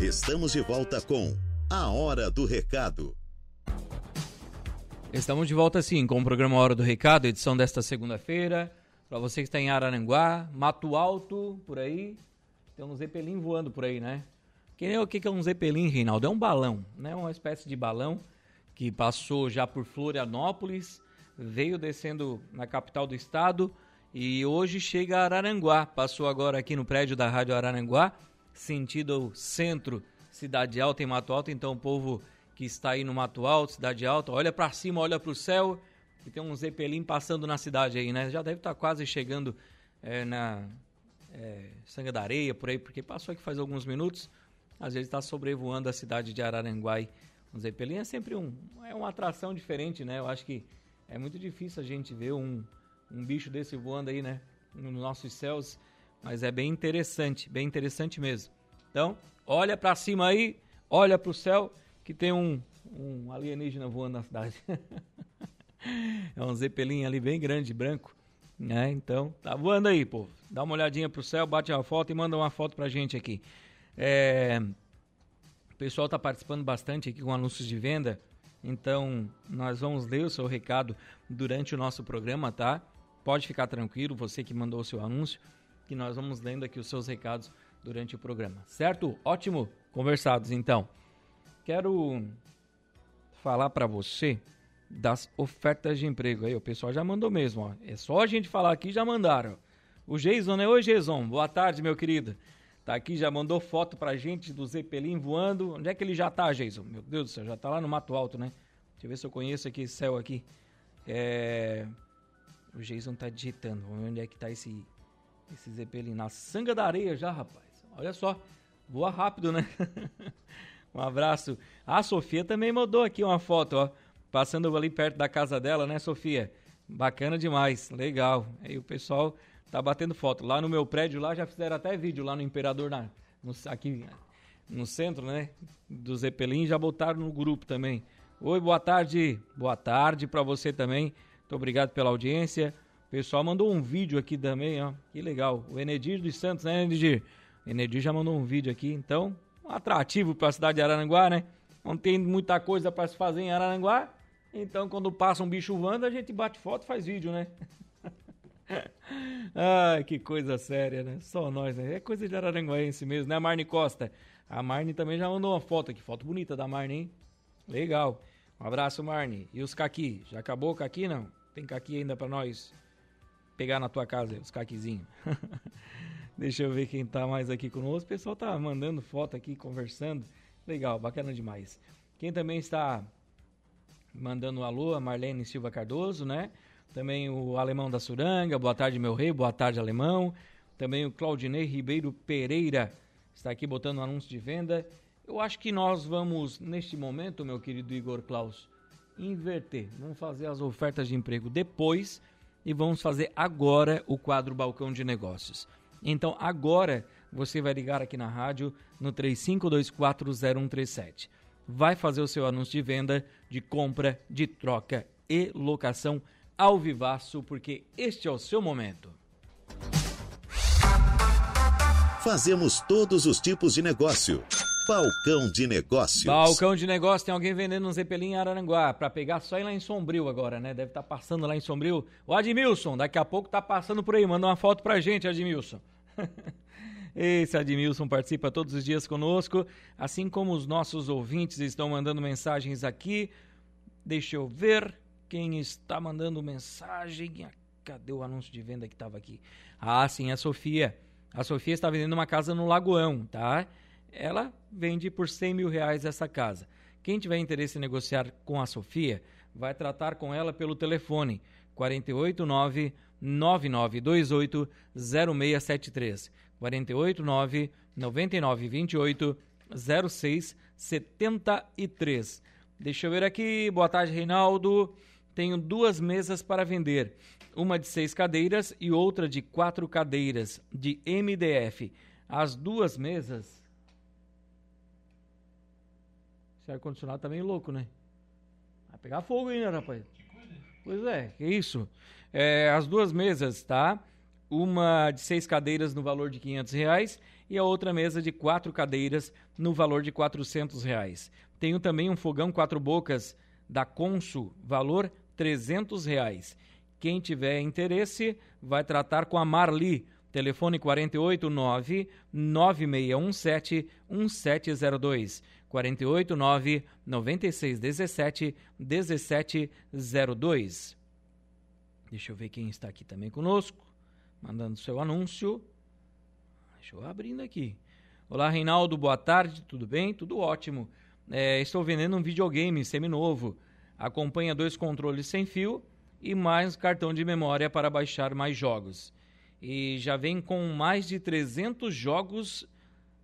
Estamos 0.00 0.52
de 0.52 0.62
volta 0.62 0.98
com 1.02 1.36
A 1.68 1.90
Hora 1.90 2.30
do 2.30 2.46
Recado. 2.46 3.14
Estamos 5.12 5.48
de 5.48 5.54
volta 5.54 5.82
sim 5.82 6.06
com 6.06 6.20
o 6.20 6.24
programa 6.24 6.56
Hora 6.56 6.74
do 6.74 6.84
Recado, 6.84 7.26
edição 7.26 7.56
desta 7.56 7.82
segunda-feira. 7.82 8.72
Para 9.08 9.18
você 9.18 9.42
que 9.42 9.48
está 9.48 9.58
em 9.58 9.68
Araranguá, 9.68 10.48
Mato 10.54 10.94
Alto, 10.94 11.60
por 11.66 11.78
aí, 11.80 12.16
tem 12.76 12.84
um 12.84 12.94
zeppelin 12.94 13.40
voando 13.40 13.72
por 13.72 13.84
aí, 13.84 13.98
né? 14.00 14.22
Que, 14.76 14.96
o 14.96 15.06
que 15.06 15.26
é 15.26 15.30
um 15.30 15.42
zeppelin, 15.42 15.88
Reinaldo? 15.88 16.26
É 16.26 16.30
um 16.30 16.38
balão, 16.38 16.84
né? 16.96 17.14
Uma 17.14 17.30
espécie 17.30 17.68
de 17.68 17.74
balão 17.74 18.20
que 18.74 18.92
passou 18.92 19.50
já 19.50 19.66
por 19.66 19.84
Florianópolis, 19.84 21.02
veio 21.36 21.76
descendo 21.76 22.40
na 22.52 22.66
capital 22.66 23.06
do 23.06 23.14
estado 23.14 23.74
e 24.14 24.46
hoje 24.46 24.78
chega 24.78 25.18
a 25.18 25.24
Araranguá. 25.24 25.84
Passou 25.84 26.28
agora 26.28 26.58
aqui 26.58 26.76
no 26.76 26.84
prédio 26.84 27.16
da 27.16 27.28
Rádio 27.28 27.54
Araranguá 27.54 28.12
sentido 28.52 29.32
centro, 29.34 30.02
Cidade 30.30 30.80
Alta 30.80 31.02
em 31.02 31.06
Mato 31.06 31.32
Alto. 31.32 31.50
Então, 31.50 31.72
o 31.72 31.76
povo 31.76 32.22
que 32.60 32.66
está 32.66 32.90
aí 32.90 33.04
no 33.04 33.14
Mato 33.14 33.46
Alto, 33.46 33.72
Cidade 33.72 34.04
Alta, 34.04 34.32
olha 34.32 34.52
para 34.52 34.70
cima, 34.70 35.00
olha 35.00 35.18
para 35.18 35.30
o 35.30 35.34
céu, 35.34 35.80
e 36.26 36.30
tem 36.30 36.42
um 36.42 36.54
Zeppelin 36.54 37.02
passando 37.02 37.46
na 37.46 37.56
cidade 37.56 37.96
aí, 37.96 38.12
né? 38.12 38.28
Já 38.28 38.42
deve 38.42 38.58
estar 38.58 38.74
tá 38.74 38.78
quase 38.78 39.06
chegando 39.06 39.56
é, 40.02 40.26
na 40.26 40.68
é, 41.32 41.70
Sanga 41.86 42.12
da 42.12 42.20
Areia, 42.20 42.52
por 42.52 42.68
aí, 42.68 42.78
porque 42.78 43.02
passou 43.02 43.32
aqui 43.32 43.40
faz 43.40 43.58
alguns 43.58 43.86
minutos. 43.86 44.28
Às 44.78 44.92
vezes 44.92 45.06
está 45.06 45.22
sobrevoando 45.22 45.88
a 45.88 45.92
cidade 45.94 46.34
de 46.34 46.42
Araranguai. 46.42 47.08
Um 47.54 47.58
Zeppelin 47.58 47.96
é 47.96 48.04
sempre 48.04 48.34
um, 48.34 48.52
é 48.84 48.94
uma 48.94 49.08
atração 49.08 49.54
diferente, 49.54 50.04
né? 50.04 50.18
Eu 50.18 50.28
acho 50.28 50.44
que 50.44 50.62
é 51.08 51.16
muito 51.16 51.38
difícil 51.38 51.82
a 51.82 51.86
gente 51.86 52.12
ver 52.12 52.32
um, 52.32 52.62
um 53.10 53.24
bicho 53.24 53.48
desse 53.48 53.74
voando 53.74 54.10
aí, 54.10 54.20
né? 54.20 54.38
Nos 54.74 55.00
nossos 55.00 55.32
céus. 55.32 55.80
Mas 56.22 56.42
é 56.42 56.50
bem 56.50 56.68
interessante, 56.68 57.48
bem 57.48 57.66
interessante 57.66 58.20
mesmo. 58.20 58.52
Então, 58.90 59.16
olha 59.46 59.78
para 59.78 59.94
cima 59.94 60.26
aí, 60.26 60.60
olha 60.90 61.18
para 61.18 61.30
o 61.30 61.32
céu, 61.32 61.72
que 62.04 62.14
tem 62.14 62.32
um, 62.32 62.60
um 62.92 63.32
alienígena 63.32 63.88
voando 63.88 64.18
na 64.18 64.22
cidade. 64.22 64.54
é 66.36 66.42
um 66.42 66.54
zeppelin 66.54 67.04
ali 67.04 67.20
bem 67.20 67.38
grande, 67.38 67.72
branco. 67.72 68.14
né? 68.58 68.90
Então, 68.90 69.34
tá 69.42 69.54
voando 69.54 69.88
aí, 69.88 70.04
pô. 70.04 70.28
Dá 70.50 70.62
uma 70.62 70.74
olhadinha 70.74 71.08
pro 71.08 71.22
céu, 71.22 71.46
bate 71.46 71.72
uma 71.72 71.82
foto 71.82 72.10
e 72.10 72.14
manda 72.14 72.36
uma 72.36 72.50
foto 72.50 72.76
pra 72.76 72.88
gente 72.88 73.16
aqui. 73.16 73.40
É... 73.96 74.60
O 75.72 75.76
pessoal 75.76 76.08
tá 76.08 76.18
participando 76.18 76.62
bastante 76.62 77.08
aqui 77.08 77.22
com 77.22 77.32
anúncios 77.32 77.66
de 77.66 77.78
venda. 77.78 78.20
Então, 78.62 79.30
nós 79.48 79.80
vamos 79.80 80.06
ler 80.06 80.24
o 80.24 80.30
seu 80.30 80.46
recado 80.46 80.94
durante 81.28 81.74
o 81.74 81.78
nosso 81.78 82.04
programa, 82.04 82.52
tá? 82.52 82.82
Pode 83.24 83.46
ficar 83.46 83.66
tranquilo, 83.66 84.14
você 84.14 84.44
que 84.44 84.52
mandou 84.52 84.80
o 84.80 84.84
seu 84.84 85.02
anúncio, 85.02 85.40
que 85.86 85.94
nós 85.94 86.16
vamos 86.16 86.40
lendo 86.40 86.64
aqui 86.64 86.78
os 86.78 86.86
seus 86.86 87.06
recados 87.06 87.50
durante 87.82 88.14
o 88.14 88.18
programa. 88.18 88.62
Certo? 88.66 89.18
Ótimo. 89.24 89.68
Conversados, 89.90 90.50
então. 90.50 90.86
Quero 91.64 92.26
falar 93.42 93.70
para 93.70 93.86
você 93.86 94.40
das 94.88 95.30
ofertas 95.36 95.98
de 95.98 96.06
emprego. 96.06 96.46
Aí 96.46 96.54
o 96.54 96.60
pessoal 96.60 96.92
já 96.92 97.04
mandou 97.04 97.30
mesmo, 97.30 97.62
ó. 97.62 97.74
É 97.86 97.96
só 97.96 98.20
a 98.20 98.26
gente 98.26 98.48
falar 98.48 98.72
aqui, 98.72 98.90
já 98.90 99.04
mandaram. 99.04 99.56
O 100.06 100.18
Jason, 100.18 100.56
né? 100.56 100.66
Oi, 100.66 100.82
Jason. 100.82 101.28
Boa 101.28 101.46
tarde, 101.46 101.82
meu 101.82 101.94
querido. 101.94 102.36
Tá 102.84 102.94
aqui, 102.94 103.16
já 103.16 103.30
mandou 103.30 103.60
foto 103.60 103.96
pra 103.96 104.16
gente 104.16 104.52
do 104.52 104.66
Zeppelin 104.66 105.18
voando. 105.18 105.74
Onde 105.74 105.88
é 105.88 105.94
que 105.94 106.02
ele 106.02 106.14
já 106.14 106.30
tá, 106.30 106.52
Jason? 106.52 106.82
Meu 106.82 107.02
Deus 107.02 107.24
do 107.24 107.30
céu, 107.30 107.44
já 107.44 107.56
tá 107.56 107.68
lá 107.68 107.80
no 107.80 107.86
Mato 107.86 108.14
Alto, 108.14 108.36
né? 108.36 108.52
Deixa 108.94 109.06
eu 109.06 109.08
ver 109.08 109.16
se 109.16 109.26
eu 109.26 109.30
conheço 109.30 109.68
aqui 109.68 109.82
esse 109.82 109.94
céu 109.94 110.16
aqui. 110.16 110.42
É... 111.06 111.86
O 112.74 112.80
Jason 112.80 113.14
tá 113.14 113.28
digitando. 113.28 113.82
Vamos 113.82 114.02
ver 114.02 114.10
onde 114.10 114.20
é 114.20 114.26
que 114.26 114.36
tá 114.36 114.50
esse, 114.50 114.82
esse 115.52 115.70
Zeppelin. 115.70 116.14
Na 116.14 116.28
sanga 116.28 116.74
da 116.74 116.84
areia 116.84 117.16
já, 117.16 117.30
rapaz. 117.30 117.86
Olha 117.96 118.12
só. 118.12 118.40
Voa 118.88 119.10
rápido, 119.10 119.52
né? 119.52 119.68
um 120.94 121.00
abraço. 121.00 121.56
A 121.86 122.02
Sofia 122.02 122.44
também 122.44 122.72
mandou 122.72 123.02
aqui 123.02 123.22
uma 123.22 123.38
foto, 123.38 123.74
ó. 123.74 123.90
Passando 124.30 124.74
ali 124.76 124.88
perto 124.88 125.16
da 125.16 125.28
casa 125.28 125.58
dela, 125.58 125.86
né, 125.86 125.98
Sofia? 125.98 126.52
Bacana 126.88 127.36
demais. 127.36 127.90
Legal. 127.90 128.46
Aí 128.62 128.78
o 128.78 128.82
pessoal 128.82 129.36
tá 129.70 129.80
batendo 129.80 130.14
foto. 130.14 130.44
Lá 130.44 130.60
no 130.60 130.68
meu 130.68 130.84
prédio, 130.84 131.20
lá 131.20 131.34
já 131.34 131.46
fizeram 131.46 131.76
até 131.76 131.96
vídeo 131.96 132.24
lá 132.24 132.34
no 132.36 132.42
Imperador, 132.42 132.90
na, 132.90 133.08
no, 133.42 133.52
aqui 133.66 134.04
no 134.68 134.86
centro, 134.86 135.26
né? 135.26 135.50
Do 135.88 136.16
Zeppelin, 136.16 136.66
já 136.66 136.78
botaram 136.78 137.20
no 137.20 137.32
grupo 137.32 137.66
também. 137.66 138.02
Oi, 138.40 138.60
boa 138.60 138.80
tarde. 138.80 139.38
Boa 139.56 139.76
tarde 139.76 140.26
para 140.26 140.42
você 140.42 140.72
também. 140.72 141.12
Muito 141.40 141.56
obrigado 141.56 141.90
pela 141.90 142.10
audiência. 142.10 142.74
O 143.08 143.10
pessoal 143.10 143.42
mandou 143.42 143.72
um 143.72 143.82
vídeo 143.82 144.18
aqui 144.18 144.38
também, 144.38 144.80
ó. 144.82 144.92
Que 145.12 145.20
legal. 145.20 145.64
O 145.68 145.78
Enedir 145.78 146.22
dos 146.22 146.36
Santos, 146.36 146.64
né, 146.64 146.84
Enedir? 146.84 147.22
O 147.66 147.70
Enedir 147.70 148.00
já 148.00 148.12
mandou 148.12 148.36
um 148.38 148.44
vídeo 148.44 148.70
aqui, 148.70 148.92
então, 148.92 149.36
atrativo 149.70 150.34
para 150.34 150.48
a 150.48 150.52
cidade 150.52 150.76
de 150.76 150.82
Araranguá, 150.82 151.30
né? 151.30 151.44
Não 151.84 151.96
tem 151.96 152.18
muita 152.18 152.60
coisa 152.60 152.92
para 152.92 153.08
se 153.08 153.16
fazer 153.16 153.42
em 153.42 153.52
Araranguá. 153.52 154.12
Então, 154.52 154.88
quando 154.88 155.10
passa 155.10 155.42
um 155.42 155.48
bicho 155.48 155.76
voando, 155.76 156.04
a 156.04 156.10
gente 156.10 156.32
bate 156.32 156.58
foto 156.58 156.82
e 156.82 156.86
faz 156.86 157.06
vídeo, 157.06 157.30
né? 157.32 157.46
Ai, 159.54 160.04
que 160.04 160.18
coisa 160.18 160.58
séria, 160.58 161.02
né? 161.02 161.18
Só 161.20 161.50
nós, 161.50 161.76
né? 161.76 161.94
É 161.94 162.00
coisa 162.00 162.28
de 162.28 162.36
araranguaense 162.36 163.06
mesmo, 163.06 163.28
né, 163.28 163.38
Marne 163.38 163.64
Costa? 163.64 164.12
A 164.48 164.62
Marne 164.62 164.92
também 164.92 165.16
já 165.16 165.28
mandou 165.28 165.52
uma 165.52 165.60
foto 165.60 165.90
aqui. 165.90 166.02
Foto 166.02 166.26
bonita 166.26 166.56
da 166.56 166.66
Marne, 166.66 166.94
hein? 166.94 167.10
Legal. 167.68 168.22
Um 168.60 168.66
abraço, 168.66 169.02
Marne. 169.02 169.48
E 169.54 169.62
os 169.62 169.74
caqui? 169.74 170.22
Já 170.26 170.40
acabou 170.40 170.72
o 170.72 170.74
caqui, 170.74 171.06
não? 171.06 171.28
Tem 171.54 171.64
caqui 171.64 171.96
ainda 171.96 172.16
para 172.16 172.28
nós 172.28 172.74
pegar 173.56 173.78
na 173.78 173.88
tua 173.88 174.06
casa, 174.06 174.38
os 174.38 174.50
caquizinhos. 174.50 175.06
Deixa 176.40 176.62
eu 176.62 176.72
ver 176.72 176.86
quem 176.86 177.04
tá 177.04 177.26
mais 177.26 177.50
aqui 177.50 177.68
conosco. 177.68 178.06
O 178.06 178.08
pessoal 178.08 178.34
tá 178.34 178.58
mandando 178.58 179.02
foto 179.02 179.36
aqui, 179.36 179.54
conversando. 179.54 180.24
Legal, 180.66 180.98
bacana 180.98 181.34
demais. 181.34 181.78
Quem 182.18 182.32
também 182.32 182.56
está 182.56 183.04
mandando 184.14 184.60
um 184.62 184.64
alô, 184.64 184.94
a 184.94 185.00
Marlene 185.00 185.44
Silva 185.44 185.70
Cardoso, 185.70 186.24
né? 186.24 186.50
Também 186.94 187.28
o 187.28 187.58
Alemão 187.58 187.90
da 187.90 188.00
Suranga, 188.00 188.58
boa 188.58 188.74
tarde, 188.74 188.98
meu 188.98 189.12
rei, 189.12 189.30
boa 189.30 189.52
tarde, 189.52 189.78
Alemão. 189.78 190.32
Também 190.78 191.04
o 191.04 191.10
Claudinei 191.10 191.66
Ribeiro 191.66 192.10
Pereira 192.10 192.90
está 193.34 193.50
aqui 193.50 193.66
botando 193.66 193.98
um 193.98 194.02
anúncio 194.02 194.30
de 194.30 194.38
venda. 194.38 194.86
Eu 195.28 195.40
acho 195.40 195.58
que 195.58 195.70
nós 195.70 196.06
vamos, 196.06 196.58
neste 196.58 196.96
momento, 196.96 197.44
meu 197.44 197.60
querido 197.60 197.92
Igor 197.92 198.22
Klaus, 198.22 198.66
inverter. 199.18 199.90
Vamos 199.98 200.18
fazer 200.18 200.46
as 200.46 200.62
ofertas 200.62 201.06
de 201.06 201.14
emprego 201.14 201.50
depois 201.50 202.22
e 202.64 202.72
vamos 202.72 203.02
fazer 203.02 203.30
agora 203.36 204.02
o 204.06 204.16
quadro 204.16 204.54
Balcão 204.54 204.90
de 204.90 205.04
Negócios. 205.04 205.68
Então, 206.02 206.36
agora 206.38 207.06
você 207.32 207.60
vai 207.60 207.72
ligar 207.72 208.02
aqui 208.02 208.16
na 208.16 208.28
rádio 208.28 208.72
no 209.00 209.12
35240137. 209.12 211.28
Vai 211.66 211.94
fazer 211.94 212.20
o 212.20 212.28
seu 212.28 212.46
anúncio 212.46 212.72
de 212.72 212.82
venda, 212.82 213.24
de 213.48 213.60
compra, 213.60 214.20
de 214.28 214.46
troca 214.46 215.06
e 215.28 215.50
locação 215.54 216.20
ao 216.58 216.78
vivaço, 216.78 217.42
porque 217.42 217.84
este 217.96 218.28
é 218.28 218.30
o 218.30 218.38
seu 218.38 218.60
momento. 218.60 219.10
Fazemos 222.22 222.80
todos 222.82 223.24
os 223.24 223.40
tipos 223.40 223.74
de 223.74 223.82
negócio. 223.82 224.44
Balcão 224.90 225.48
de 225.48 225.68
Negócios. 225.68 226.24
Balcão 226.24 226.74
de 226.74 226.84
Negócios, 226.84 227.22
tem 227.22 227.32
alguém 227.32 227.54
vendendo 227.54 227.86
um 227.86 227.92
Zeppelin 227.92 228.30
em 228.30 228.36
Araranguá, 228.36 228.92
para 228.92 229.08
pegar 229.08 229.38
só 229.38 229.56
ir 229.56 229.62
lá 229.62 229.72
em 229.72 229.78
Sombrio 229.78 230.28
agora, 230.28 230.58
né? 230.58 230.74
Deve 230.74 230.90
estar 230.90 231.04
tá 231.04 231.08
passando 231.08 231.46
lá 231.46 231.54
em 231.54 231.60
Sombrio. 231.60 232.04
O 232.26 232.34
Admilson, 232.34 232.96
daqui 232.96 233.16
a 233.16 233.24
pouco 233.24 233.48
tá 233.48 233.62
passando 233.62 234.02
por 234.02 234.16
aí, 234.16 234.26
manda 234.26 234.48
uma 234.48 234.56
foto 234.56 234.82
pra 234.82 235.00
gente, 235.00 235.28
Admilson. 235.28 235.80
Esse 237.14 237.56
Admilson 237.56 238.08
participa 238.08 238.50
todos 238.50 238.74
os 238.74 238.84
dias 238.84 239.06
conosco, 239.06 239.64
assim 239.96 240.28
como 240.28 240.54
os 240.54 240.66
nossos 240.66 241.08
ouvintes 241.08 241.60
estão 241.60 241.90
mandando 241.90 242.20
mensagens 242.20 242.82
aqui. 242.82 243.30
Deixa 244.04 244.34
eu 244.34 244.48
ver 244.48 244.98
quem 245.28 245.60
está 245.60 246.00
mandando 246.00 246.42
mensagem. 246.42 247.44
Ah, 247.44 247.52
cadê 247.84 248.12
o 248.12 248.24
anúncio 248.24 248.52
de 248.52 248.60
venda 248.60 248.88
que 248.88 248.94
estava 248.96 249.18
aqui? 249.18 249.40
Ah, 249.80 250.08
sim, 250.08 250.32
a 250.32 250.36
Sofia. 250.36 250.98
A 251.32 251.44
Sofia 251.44 251.74
está 251.74 251.88
vendendo 251.88 252.14
uma 252.14 252.26
casa 252.26 252.56
no 252.56 252.66
Lagoão, 252.66 253.24
tá? 253.30 253.68
Ela 254.12 254.52
vende 254.70 255.10
por 255.10 255.28
100 255.28 255.54
mil 255.54 255.68
reais 255.68 256.04
essa 256.04 256.28
casa. 256.28 256.68
Quem 257.02 257.18
tiver 257.18 257.38
interesse 257.38 257.78
em 257.78 257.80
negociar 257.80 258.30
com 258.44 258.60
a 258.60 258.66
Sofia, 258.66 259.22
vai 259.54 259.72
tratar 259.74 260.16
com 260.16 260.34
ela 260.34 260.52
pelo 260.52 260.76
telefone 260.76 261.40
489 261.74 262.92
9928 263.20 264.68
0673. 264.94 266.30
489 266.58 267.70
9928 267.96 269.36
0673. 269.74 272.42
Deixa 272.78 273.06
eu 273.06 273.10
ver 273.10 273.24
aqui. 273.24 273.70
Boa 273.70 273.88
tarde, 273.88 274.12
Reinaldo. 274.12 274.94
Tenho 275.34 275.56
duas 275.56 275.98
mesas 276.00 276.42
para 276.42 276.62
vender, 276.64 277.16
uma 277.54 277.78
de 277.78 277.86
seis 277.86 278.12
cadeiras 278.12 278.74
e 278.80 278.90
outra 278.90 279.28
de 279.28 279.40
quatro 279.40 279.86
cadeiras, 279.88 280.60
de 280.72 281.00
MDF. 281.06 281.92
As 282.28 282.56
duas 282.56 282.98
mesas. 282.98 283.59
Esse 286.62 286.72
ar-condicionado 286.72 287.22
tá 287.22 287.28
meio 287.28 287.44
louco, 287.44 287.72
né? 287.72 287.86
Vai 288.88 288.98
pegar 288.98 289.22
fogo 289.22 289.48
aí, 289.48 289.60
né, 289.60 289.68
rapaz? 289.68 290.02
Pois 290.84 291.04
é, 291.04 291.32
que 291.36 291.44
isso. 291.44 291.88
É, 292.32 292.70
as 292.70 292.86
duas 292.86 293.12
mesas, 293.12 293.62
tá? 293.62 293.98
Uma 294.48 295.10
de 295.10 295.20
seis 295.20 295.46
cadeiras 295.46 295.94
no 295.94 296.02
valor 296.02 296.30
de 296.30 296.40
500 296.40 296.72
reais 296.72 297.20
e 297.48 297.58
a 297.58 297.64
outra 297.64 297.92
mesa 297.92 298.20
de 298.22 298.32
quatro 298.32 298.72
cadeiras 298.72 299.32
no 299.56 299.72
valor 299.72 300.02
de 300.02 300.12
400 300.12 300.82
reais. 300.84 301.30
Tenho 301.58 301.78
também 301.78 302.08
um 302.08 302.16
fogão 302.16 302.50
quatro 302.50 302.80
bocas 302.80 303.36
da 303.68 303.84
Consul, 303.84 304.52
valor 304.62 305.10
300 305.36 306.06
reais. 306.06 306.56
Quem 306.98 307.20
tiver 307.20 307.60
interesse, 307.60 308.36
vai 308.62 308.84
tratar 308.84 309.26
com 309.26 309.38
a 309.38 309.44
Marli. 309.44 310.06
Telefone 310.30 310.78
489 310.78 312.08
9617 312.32 313.88
1702. 314.08 315.42
489 315.70 316.84
9617 317.06 318.54
1702. 318.78 320.98
Deixa 322.10 322.32
eu 322.32 322.36
ver 322.36 322.48
quem 322.48 322.68
está 322.68 322.88
aqui 322.88 323.04
também 323.04 323.30
conosco, 323.30 323.86
mandando 324.42 324.76
seu 324.76 324.98
anúncio. 325.00 325.64
Deixa 326.76 326.96
eu 326.96 327.06
abrindo 327.06 327.40
aqui. 327.40 327.76
Olá, 328.28 328.50
Reinaldo, 328.50 328.98
boa 328.98 329.16
tarde, 329.16 329.62
tudo 329.62 329.86
bem? 329.86 330.12
Tudo 330.12 330.38
ótimo. 330.38 330.90
É, 331.30 331.60
estou 331.60 331.84
vendendo 331.84 332.16
um 332.16 332.22
videogame 332.22 332.84
seminovo. 332.84 333.56
Acompanha 333.96 334.56
dois 334.56 334.76
controles 334.76 335.28
sem 335.28 335.46
fio 335.46 335.84
e 336.20 336.34
mais 336.34 336.74
cartão 336.74 337.14
de 337.14 337.24
memória 337.24 337.70
para 337.70 337.88
baixar 337.88 338.34
mais 338.34 338.56
jogos. 338.56 339.14
E 339.62 339.98
já 339.98 340.16
vem 340.16 340.40
com 340.40 340.72
mais 340.72 341.06
de 341.06 341.20
300 341.20 341.94
jogos 341.94 342.66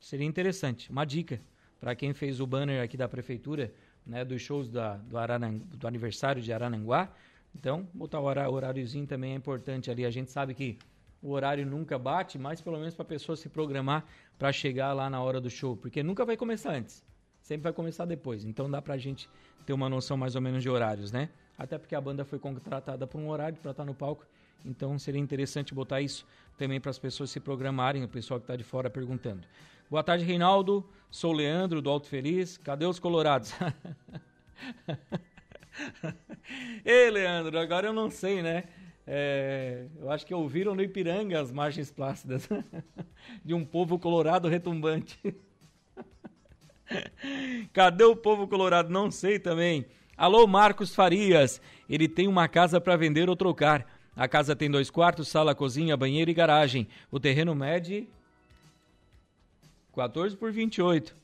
Seria 0.00 0.26
interessante. 0.26 0.90
Uma 0.90 1.04
dica 1.04 1.40
para 1.80 1.94
quem 1.94 2.14
fez 2.14 2.40
o 2.40 2.46
banner 2.46 2.82
aqui 2.82 2.96
da 2.96 3.08
prefeitura, 3.08 3.72
né, 4.06 4.24
dos 4.24 4.40
shows 4.40 4.68
da, 4.68 4.96
do, 4.96 5.18
Aranang, 5.18 5.58
do 5.58 5.86
aniversário 5.86 6.40
de 6.40 6.52
Arananguá. 6.52 7.12
Então, 7.54 7.88
botar 7.92 8.20
o 8.20 8.24
horáriozinho 8.24 9.06
também 9.06 9.32
é 9.32 9.34
importante 9.34 9.90
ali. 9.90 10.04
A 10.04 10.10
gente 10.10 10.30
sabe 10.30 10.54
que 10.54 10.78
o 11.26 11.30
horário 11.30 11.66
nunca 11.66 11.98
bate, 11.98 12.38
mas 12.38 12.60
pelo 12.60 12.78
menos 12.78 12.94
para 12.94 13.02
a 13.02 13.08
pessoa 13.08 13.36
se 13.36 13.48
programar 13.48 14.06
para 14.38 14.52
chegar 14.52 14.92
lá 14.92 15.10
na 15.10 15.20
hora 15.20 15.40
do 15.40 15.50
show, 15.50 15.76
porque 15.76 16.00
nunca 16.00 16.24
vai 16.24 16.36
começar 16.36 16.72
antes, 16.72 17.04
sempre 17.42 17.64
vai 17.64 17.72
começar 17.72 18.04
depois. 18.04 18.44
Então 18.44 18.70
dá 18.70 18.80
para 18.80 18.94
a 18.94 18.98
gente 18.98 19.28
ter 19.66 19.72
uma 19.72 19.88
noção 19.88 20.16
mais 20.16 20.36
ou 20.36 20.40
menos 20.40 20.62
de 20.62 20.70
horários, 20.70 21.10
né? 21.10 21.28
Até 21.58 21.78
porque 21.78 21.96
a 21.96 22.00
banda 22.00 22.24
foi 22.24 22.38
contratada 22.38 23.08
por 23.08 23.20
um 23.20 23.28
horário 23.28 23.58
para 23.60 23.72
estar 23.72 23.82
tá 23.82 23.86
no 23.86 23.94
palco, 23.94 24.24
então 24.64 24.96
seria 25.00 25.20
interessante 25.20 25.74
botar 25.74 26.00
isso 26.00 26.24
também 26.56 26.80
para 26.80 26.90
as 26.90 26.98
pessoas 26.98 27.30
se 27.30 27.40
programarem, 27.40 28.04
o 28.04 28.08
pessoal 28.08 28.38
que 28.38 28.44
está 28.44 28.54
de 28.54 28.62
fora 28.62 28.88
perguntando. 28.88 29.48
Boa 29.90 30.04
tarde, 30.04 30.24
Reinaldo. 30.24 30.88
Sou 31.10 31.32
o 31.32 31.36
Leandro 31.36 31.82
do 31.82 31.90
Alto 31.90 32.06
Feliz. 32.06 32.56
Cadê 32.56 32.86
os 32.86 33.00
colorados? 33.00 33.52
Ei, 36.84 37.10
Leandro, 37.10 37.58
agora 37.58 37.88
eu 37.88 37.92
não 37.92 38.10
sei, 38.10 38.42
né? 38.42 38.64
É, 39.06 39.86
eu 40.00 40.10
acho 40.10 40.26
que 40.26 40.34
ouviram 40.34 40.74
no 40.74 40.82
Ipiranga 40.82 41.40
as 41.40 41.52
margens 41.52 41.92
plácidas 41.92 42.48
de 43.44 43.54
um 43.54 43.64
povo 43.64 43.98
colorado 43.98 44.48
retumbante. 44.48 45.18
Cadê 47.72 48.04
o 48.04 48.16
povo 48.16 48.48
colorado? 48.48 48.90
Não 48.90 49.10
sei 49.10 49.38
também. 49.38 49.86
Alô, 50.16 50.46
Marcos 50.46 50.94
Farias. 50.94 51.60
Ele 51.88 52.08
tem 52.08 52.26
uma 52.26 52.48
casa 52.48 52.80
para 52.80 52.96
vender 52.96 53.28
ou 53.28 53.36
trocar. 53.36 53.86
A 54.16 54.26
casa 54.26 54.56
tem 54.56 54.70
dois 54.70 54.90
quartos, 54.90 55.28
sala, 55.28 55.54
cozinha, 55.54 55.96
banheiro 55.96 56.30
e 56.30 56.34
garagem. 56.34 56.88
O 57.10 57.20
terreno 57.20 57.54
mede 57.54 58.08
14 59.94 60.36
por 60.36 60.50
28. 60.50 61.14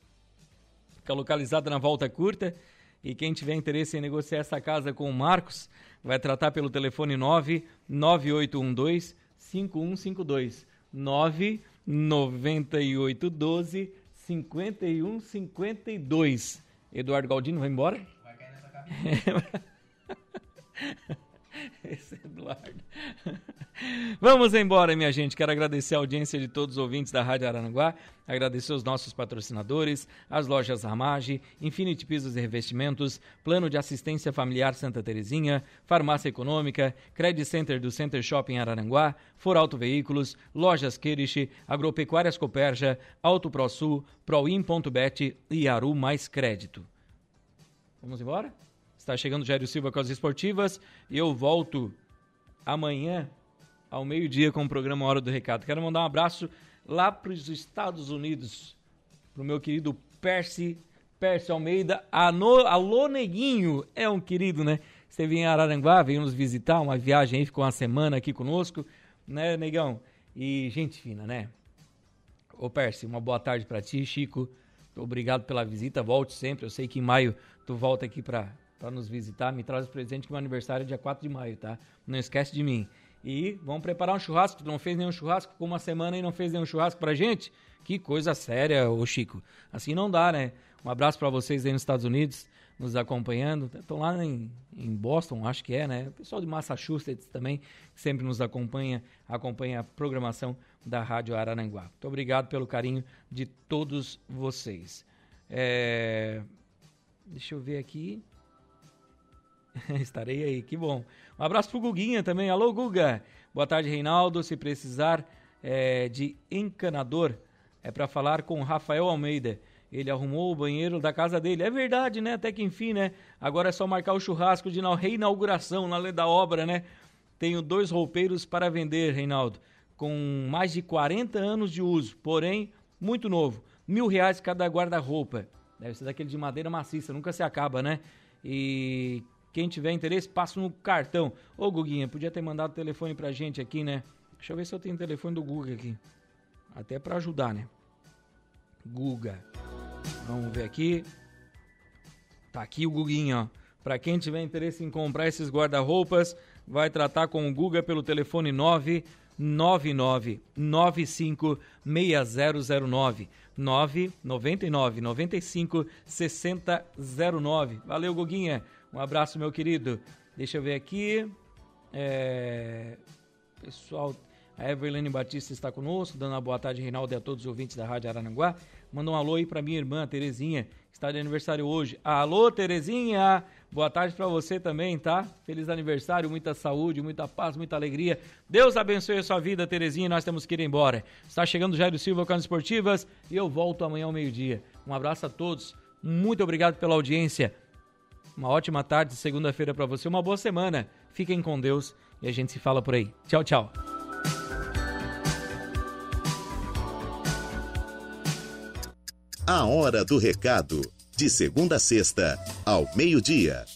Fica 0.96 1.14
localizada 1.14 1.68
na 1.68 1.78
volta 1.78 2.08
curta. 2.08 2.54
E 3.02 3.14
quem 3.14 3.32
tiver 3.32 3.54
interesse 3.54 3.96
em 3.96 4.00
negociar 4.00 4.38
essa 4.38 4.60
casa 4.60 4.92
com 4.92 5.10
o 5.10 5.12
Marcos, 5.12 5.68
vai 6.02 6.18
tratar 6.18 6.50
pelo 6.50 6.70
telefone 6.70 7.16
99812 7.16 9.14
5152. 9.36 10.66
99812 10.92 13.92
5152. 14.26 16.62
Eduardo 16.92 17.28
Galdino 17.28 17.60
vai 17.60 17.68
embora? 17.68 18.00
Vai 18.22 18.36
cair 18.36 18.52
nessa 18.52 18.68
cabeça. 18.70 19.64
Esse 21.84 22.14
Eduardo. 22.24 22.82
Vamos 24.20 24.54
embora, 24.54 24.94
minha 24.94 25.10
gente. 25.10 25.36
Quero 25.36 25.50
agradecer 25.50 25.94
a 25.94 25.98
audiência 25.98 26.38
de 26.38 26.46
todos 26.46 26.76
os 26.76 26.82
ouvintes 26.82 27.10
da 27.10 27.22
Rádio 27.22 27.48
Aranguá, 27.48 27.94
agradecer 28.26 28.72
os 28.72 28.84
nossos 28.84 29.12
patrocinadores, 29.12 30.06
as 30.30 30.46
lojas 30.46 30.84
Ramage, 30.84 31.40
Infinity 31.60 32.06
Pisos 32.06 32.36
e 32.36 32.40
Revestimentos, 32.40 33.20
Plano 33.42 33.68
de 33.68 33.76
Assistência 33.76 34.32
Familiar 34.32 34.74
Santa 34.74 35.02
Terezinha, 35.02 35.64
Farmácia 35.86 36.28
Econômica, 36.28 36.94
Credit 37.14 37.44
Center 37.44 37.80
do 37.80 37.90
Center 37.90 38.22
Shopping 38.22 38.58
Araranguá, 38.58 39.14
For 39.36 39.56
Auto 39.56 39.76
Veículos, 39.76 40.36
Lojas 40.54 40.96
Kerish, 40.96 41.48
Agropecuárias 41.66 42.38
Coperja, 42.38 42.98
Auto 43.22 43.50
ProSul, 43.50 44.04
Proin.bet 44.24 45.36
e 45.50 45.66
Aru 45.66 45.94
Mais 45.94 46.28
Crédito. 46.28 46.86
Vamos 48.00 48.20
embora? 48.20 48.54
Está 48.96 49.16
chegando 49.16 49.42
o 49.42 49.44
Jairo 49.44 49.66
Silva 49.66 49.90
com 49.90 49.98
as 49.98 50.10
esportivas 50.10 50.80
e 51.10 51.18
eu 51.18 51.34
volto 51.34 51.92
amanhã 52.64 53.28
ao 53.92 54.06
meio-dia 54.06 54.50
com 54.50 54.64
o 54.64 54.68
programa 54.68 55.04
Hora 55.04 55.20
do 55.20 55.30
Recado. 55.30 55.66
Quero 55.66 55.82
mandar 55.82 56.00
um 56.00 56.06
abraço 56.06 56.48
lá 56.86 57.12
para 57.12 57.30
os 57.30 57.46
Estados 57.50 58.08
Unidos, 58.10 58.74
para 59.34 59.42
o 59.42 59.44
meu 59.44 59.60
querido 59.60 59.92
Percy, 60.18 60.78
Percy 61.20 61.52
Almeida. 61.52 62.02
Alô, 62.10 63.06
Neguinho, 63.06 63.84
é 63.94 64.08
um 64.08 64.18
querido, 64.18 64.64
né? 64.64 64.80
Esteve 65.10 65.36
em 65.36 65.44
Araranguá, 65.44 66.02
veio 66.02 66.22
nos 66.22 66.32
visitar, 66.32 66.80
uma 66.80 66.96
viagem 66.96 67.40
aí, 67.40 67.44
ficou 67.44 67.62
uma 67.62 67.70
semana 67.70 68.16
aqui 68.16 68.32
conosco, 68.32 68.86
né, 69.28 69.58
Negão? 69.58 70.00
E 70.34 70.70
gente 70.70 70.98
fina, 70.98 71.26
né? 71.26 71.50
Ô 72.56 72.70
Percy, 72.70 73.04
uma 73.04 73.20
boa 73.20 73.38
tarde 73.38 73.66
para 73.66 73.82
ti, 73.82 74.06
Chico. 74.06 74.48
Obrigado 74.96 75.44
pela 75.44 75.66
visita, 75.66 76.02
volte 76.02 76.32
sempre. 76.32 76.64
Eu 76.64 76.70
sei 76.70 76.88
que 76.88 76.98
em 76.98 77.02
maio 77.02 77.36
tu 77.66 77.76
volta 77.76 78.06
aqui 78.06 78.22
para 78.22 78.54
nos 78.90 79.06
visitar, 79.06 79.52
me 79.52 79.62
traz 79.62 79.84
o 79.84 79.90
presente 79.90 80.26
que 80.26 80.32
meu 80.32 80.38
aniversário 80.38 80.82
é 80.82 80.86
dia 80.86 80.96
4 80.96 81.28
de 81.28 81.32
maio, 81.32 81.58
tá? 81.58 81.78
Não 82.06 82.18
esquece 82.18 82.54
de 82.54 82.62
mim. 82.62 82.88
E 83.24 83.58
vamos 83.62 83.82
preparar 83.82 84.16
um 84.16 84.18
churrasco. 84.18 84.62
Tu 84.62 84.68
não 84.68 84.78
fez 84.78 84.96
nenhum 84.96 85.12
churrasco 85.12 85.54
com 85.56 85.64
uma 85.64 85.78
semana 85.78 86.16
e 86.16 86.22
não 86.22 86.32
fez 86.32 86.52
nenhum 86.52 86.66
churrasco 86.66 87.00
pra 87.00 87.14
gente? 87.14 87.52
Que 87.84 87.98
coisa 87.98 88.34
séria, 88.34 88.90
ô 88.90 89.04
Chico. 89.06 89.42
Assim 89.72 89.94
não 89.94 90.10
dá, 90.10 90.32
né? 90.32 90.52
Um 90.84 90.90
abraço 90.90 91.18
para 91.18 91.30
vocês 91.30 91.64
aí 91.64 91.72
nos 91.72 91.82
Estados 91.82 92.04
Unidos, 92.04 92.46
nos 92.78 92.96
acompanhando. 92.96 93.70
Estão 93.78 93.98
lá 93.98 94.24
em, 94.24 94.50
em, 94.76 94.94
Boston, 94.94 95.46
acho 95.46 95.62
que 95.62 95.74
é, 95.74 95.86
né? 95.86 96.08
O 96.08 96.12
pessoal 96.12 96.40
de 96.40 96.46
Massachusetts 96.46 97.26
também, 97.26 97.60
sempre 97.94 98.24
nos 98.24 98.40
acompanha, 98.40 99.02
acompanha 99.28 99.80
a 99.80 99.84
programação 99.84 100.56
da 100.84 101.02
Rádio 101.02 101.36
Araranguá. 101.36 101.82
Muito 101.82 102.08
obrigado 102.08 102.48
pelo 102.48 102.66
carinho 102.66 103.04
de 103.30 103.46
todos 103.46 104.18
vocês. 104.28 105.04
É... 105.48 106.42
Deixa 107.26 107.54
eu 107.54 107.60
ver 107.60 107.78
aqui. 107.78 108.22
Estarei 110.00 110.42
aí, 110.44 110.62
que 110.62 110.76
bom. 110.76 111.04
Um 111.38 111.44
abraço 111.44 111.70
pro 111.70 111.80
Guguinha 111.80 112.22
também. 112.22 112.50
Alô, 112.50 112.72
Guga. 112.72 113.22
Boa 113.54 113.66
tarde, 113.66 113.88
Reinaldo. 113.88 114.42
Se 114.42 114.56
precisar 114.56 115.26
é, 115.62 116.08
de 116.08 116.36
encanador, 116.50 117.34
é 117.82 117.90
para 117.90 118.06
falar 118.06 118.42
com 118.42 118.62
Rafael 118.62 119.06
Almeida. 119.06 119.58
Ele 119.90 120.10
arrumou 120.10 120.52
o 120.52 120.56
banheiro 120.56 120.98
da 121.00 121.12
casa 121.12 121.40
dele. 121.40 121.62
É 121.62 121.70
verdade, 121.70 122.20
né? 122.20 122.34
Até 122.34 122.50
que 122.50 122.62
enfim, 122.62 122.92
né? 122.92 123.12
Agora 123.40 123.68
é 123.68 123.72
só 123.72 123.86
marcar 123.86 124.14
o 124.14 124.20
churrasco 124.20 124.70
de 124.70 124.80
reinauguração 124.98 125.86
na 125.86 125.98
lei 125.98 126.12
da 126.12 126.26
obra, 126.26 126.64
né? 126.64 126.84
Tenho 127.38 127.60
dois 127.60 127.90
roupeiros 127.90 128.44
para 128.46 128.70
vender, 128.70 129.12
Reinaldo, 129.12 129.58
com 129.96 130.46
mais 130.48 130.72
de 130.72 130.80
40 130.80 131.38
anos 131.38 131.72
de 131.72 131.82
uso, 131.82 132.16
porém 132.18 132.72
muito 133.00 133.28
novo. 133.28 133.62
Mil 133.86 134.06
reais 134.06 134.40
cada 134.40 134.64
guarda-roupa. 134.66 135.46
Deve 135.78 135.94
ser 135.94 136.04
daquele 136.04 136.28
de 136.28 136.38
madeira 136.38 136.70
maciça, 136.70 137.12
nunca 137.12 137.32
se 137.32 137.42
acaba, 137.42 137.82
né? 137.82 138.00
E 138.44 139.22
quem 139.52 139.68
tiver 139.68 139.92
interesse, 139.92 140.28
passa 140.28 140.58
no 140.58 140.70
cartão. 140.70 141.32
Ô, 141.56 141.70
Guguinha, 141.70 142.08
podia 142.08 142.30
ter 142.30 142.40
mandado 142.40 142.70
o 142.70 142.74
telefone 142.74 143.14
pra 143.14 143.30
gente 143.32 143.60
aqui, 143.60 143.84
né? 143.84 144.02
Deixa 144.38 144.52
eu 144.52 144.56
ver 144.56 144.64
se 144.64 144.74
eu 144.74 144.78
tenho 144.78 144.94
o 144.94 144.98
telefone 144.98 145.34
do 145.34 145.42
Guga 145.42 145.74
aqui. 145.74 145.94
Até 146.74 146.98
para 146.98 147.16
ajudar, 147.16 147.52
né? 147.52 147.68
Guga. 148.86 149.38
Vamos 150.26 150.52
ver 150.52 150.64
aqui. 150.64 151.04
Tá 152.50 152.62
aqui 152.62 152.86
o 152.86 152.90
Guguinha, 152.90 153.42
ó. 153.42 153.62
Pra 153.84 153.98
quem 153.98 154.18
tiver 154.18 154.42
interesse 154.42 154.82
em 154.84 154.90
comprar 154.90 155.28
esses 155.28 155.50
guarda-roupas, 155.50 156.36
vai 156.66 156.88
tratar 156.88 157.28
com 157.28 157.48
o 157.48 157.54
Guga 157.54 157.82
pelo 157.82 158.02
telefone 158.02 158.52
999 158.52 160.40
95 160.56 161.58
6009 161.84 163.28
999 163.56 165.00
95 165.00 165.86
6009. 166.06 167.80
Valeu, 167.84 168.14
Guguinha. 168.14 168.62
Um 168.92 169.00
abraço, 169.00 169.38
meu 169.38 169.50
querido. 169.50 169.98
Deixa 170.36 170.58
eu 170.58 170.62
ver 170.62 170.74
aqui. 170.74 171.26
É... 171.94 172.98
Pessoal, 173.62 174.14
a 174.58 174.70
Everlane 174.70 175.08
Batista 175.08 175.54
está 175.54 175.72
conosco, 175.72 176.18
dando 176.18 176.32
uma 176.32 176.40
boa 176.42 176.58
tarde, 176.58 176.82
Reinaldo, 176.82 177.14
e 177.14 177.16
a 177.16 177.20
todos 177.20 177.44
os 177.44 177.46
ouvintes 177.46 177.74
da 177.74 177.86
Rádio 177.86 178.10
Arananguá. 178.10 178.54
Manda 178.92 179.10
um 179.10 179.14
alô 179.14 179.36
aí 179.36 179.46
para 179.46 179.62
minha 179.62 179.78
irmã, 179.78 180.06
Terezinha, 180.06 180.64
que 180.64 180.96
está 180.96 181.10
de 181.10 181.18
aniversário 181.18 181.64
hoje. 181.64 181.98
Alô, 182.04 182.50
Terezinha! 182.50 183.42
Boa 183.70 183.88
tarde 183.88 184.14
para 184.14 184.26
você 184.26 184.60
também, 184.60 184.98
tá? 184.98 185.26
Feliz 185.46 185.70
aniversário, 185.70 186.28
muita 186.28 186.52
saúde, 186.52 187.00
muita 187.00 187.26
paz, 187.26 187.56
muita 187.56 187.76
alegria. 187.76 188.20
Deus 188.46 188.76
abençoe 188.76 189.16
a 189.16 189.22
sua 189.22 189.40
vida, 189.40 189.66
Terezinha. 189.66 190.10
Nós 190.10 190.22
temos 190.22 190.44
que 190.44 190.52
ir 190.52 190.60
embora. 190.60 191.02
Está 191.26 191.46
chegando 191.46 191.78
Jairo 191.78 191.98
Silva 191.98 192.26
com 192.26 192.34
as 192.34 192.42
esportivas 192.42 193.06
e 193.30 193.36
eu 193.36 193.48
volto 193.48 193.86
amanhã 193.86 194.04
ao 194.04 194.12
meio-dia. 194.12 194.62
Um 194.86 194.92
abraço 194.92 195.24
a 195.24 195.30
todos. 195.30 195.74
Muito 196.02 196.42
obrigado 196.42 196.76
pela 196.76 196.92
audiência. 196.92 197.54
Uma 198.36 198.48
ótima 198.48 198.82
tarde, 198.82 199.14
segunda-feira 199.14 199.74
para 199.74 199.86
você, 199.86 200.08
uma 200.08 200.22
boa 200.22 200.36
semana. 200.36 200.88
Fiquem 201.12 201.42
com 201.42 201.60
Deus 201.60 201.94
e 202.22 202.28
a 202.28 202.32
gente 202.32 202.52
se 202.52 202.58
fala 202.58 202.80
por 202.80 202.94
aí. 202.94 203.12
Tchau, 203.26 203.44
tchau. 203.44 203.72
A 209.46 209.66
hora 209.66 210.04
do 210.04 210.18
recado, 210.18 210.80
de 211.16 211.28
segunda 211.28 211.76
a 211.76 211.78
sexta, 211.78 212.38
ao 212.64 212.88
meio-dia. 212.96 213.64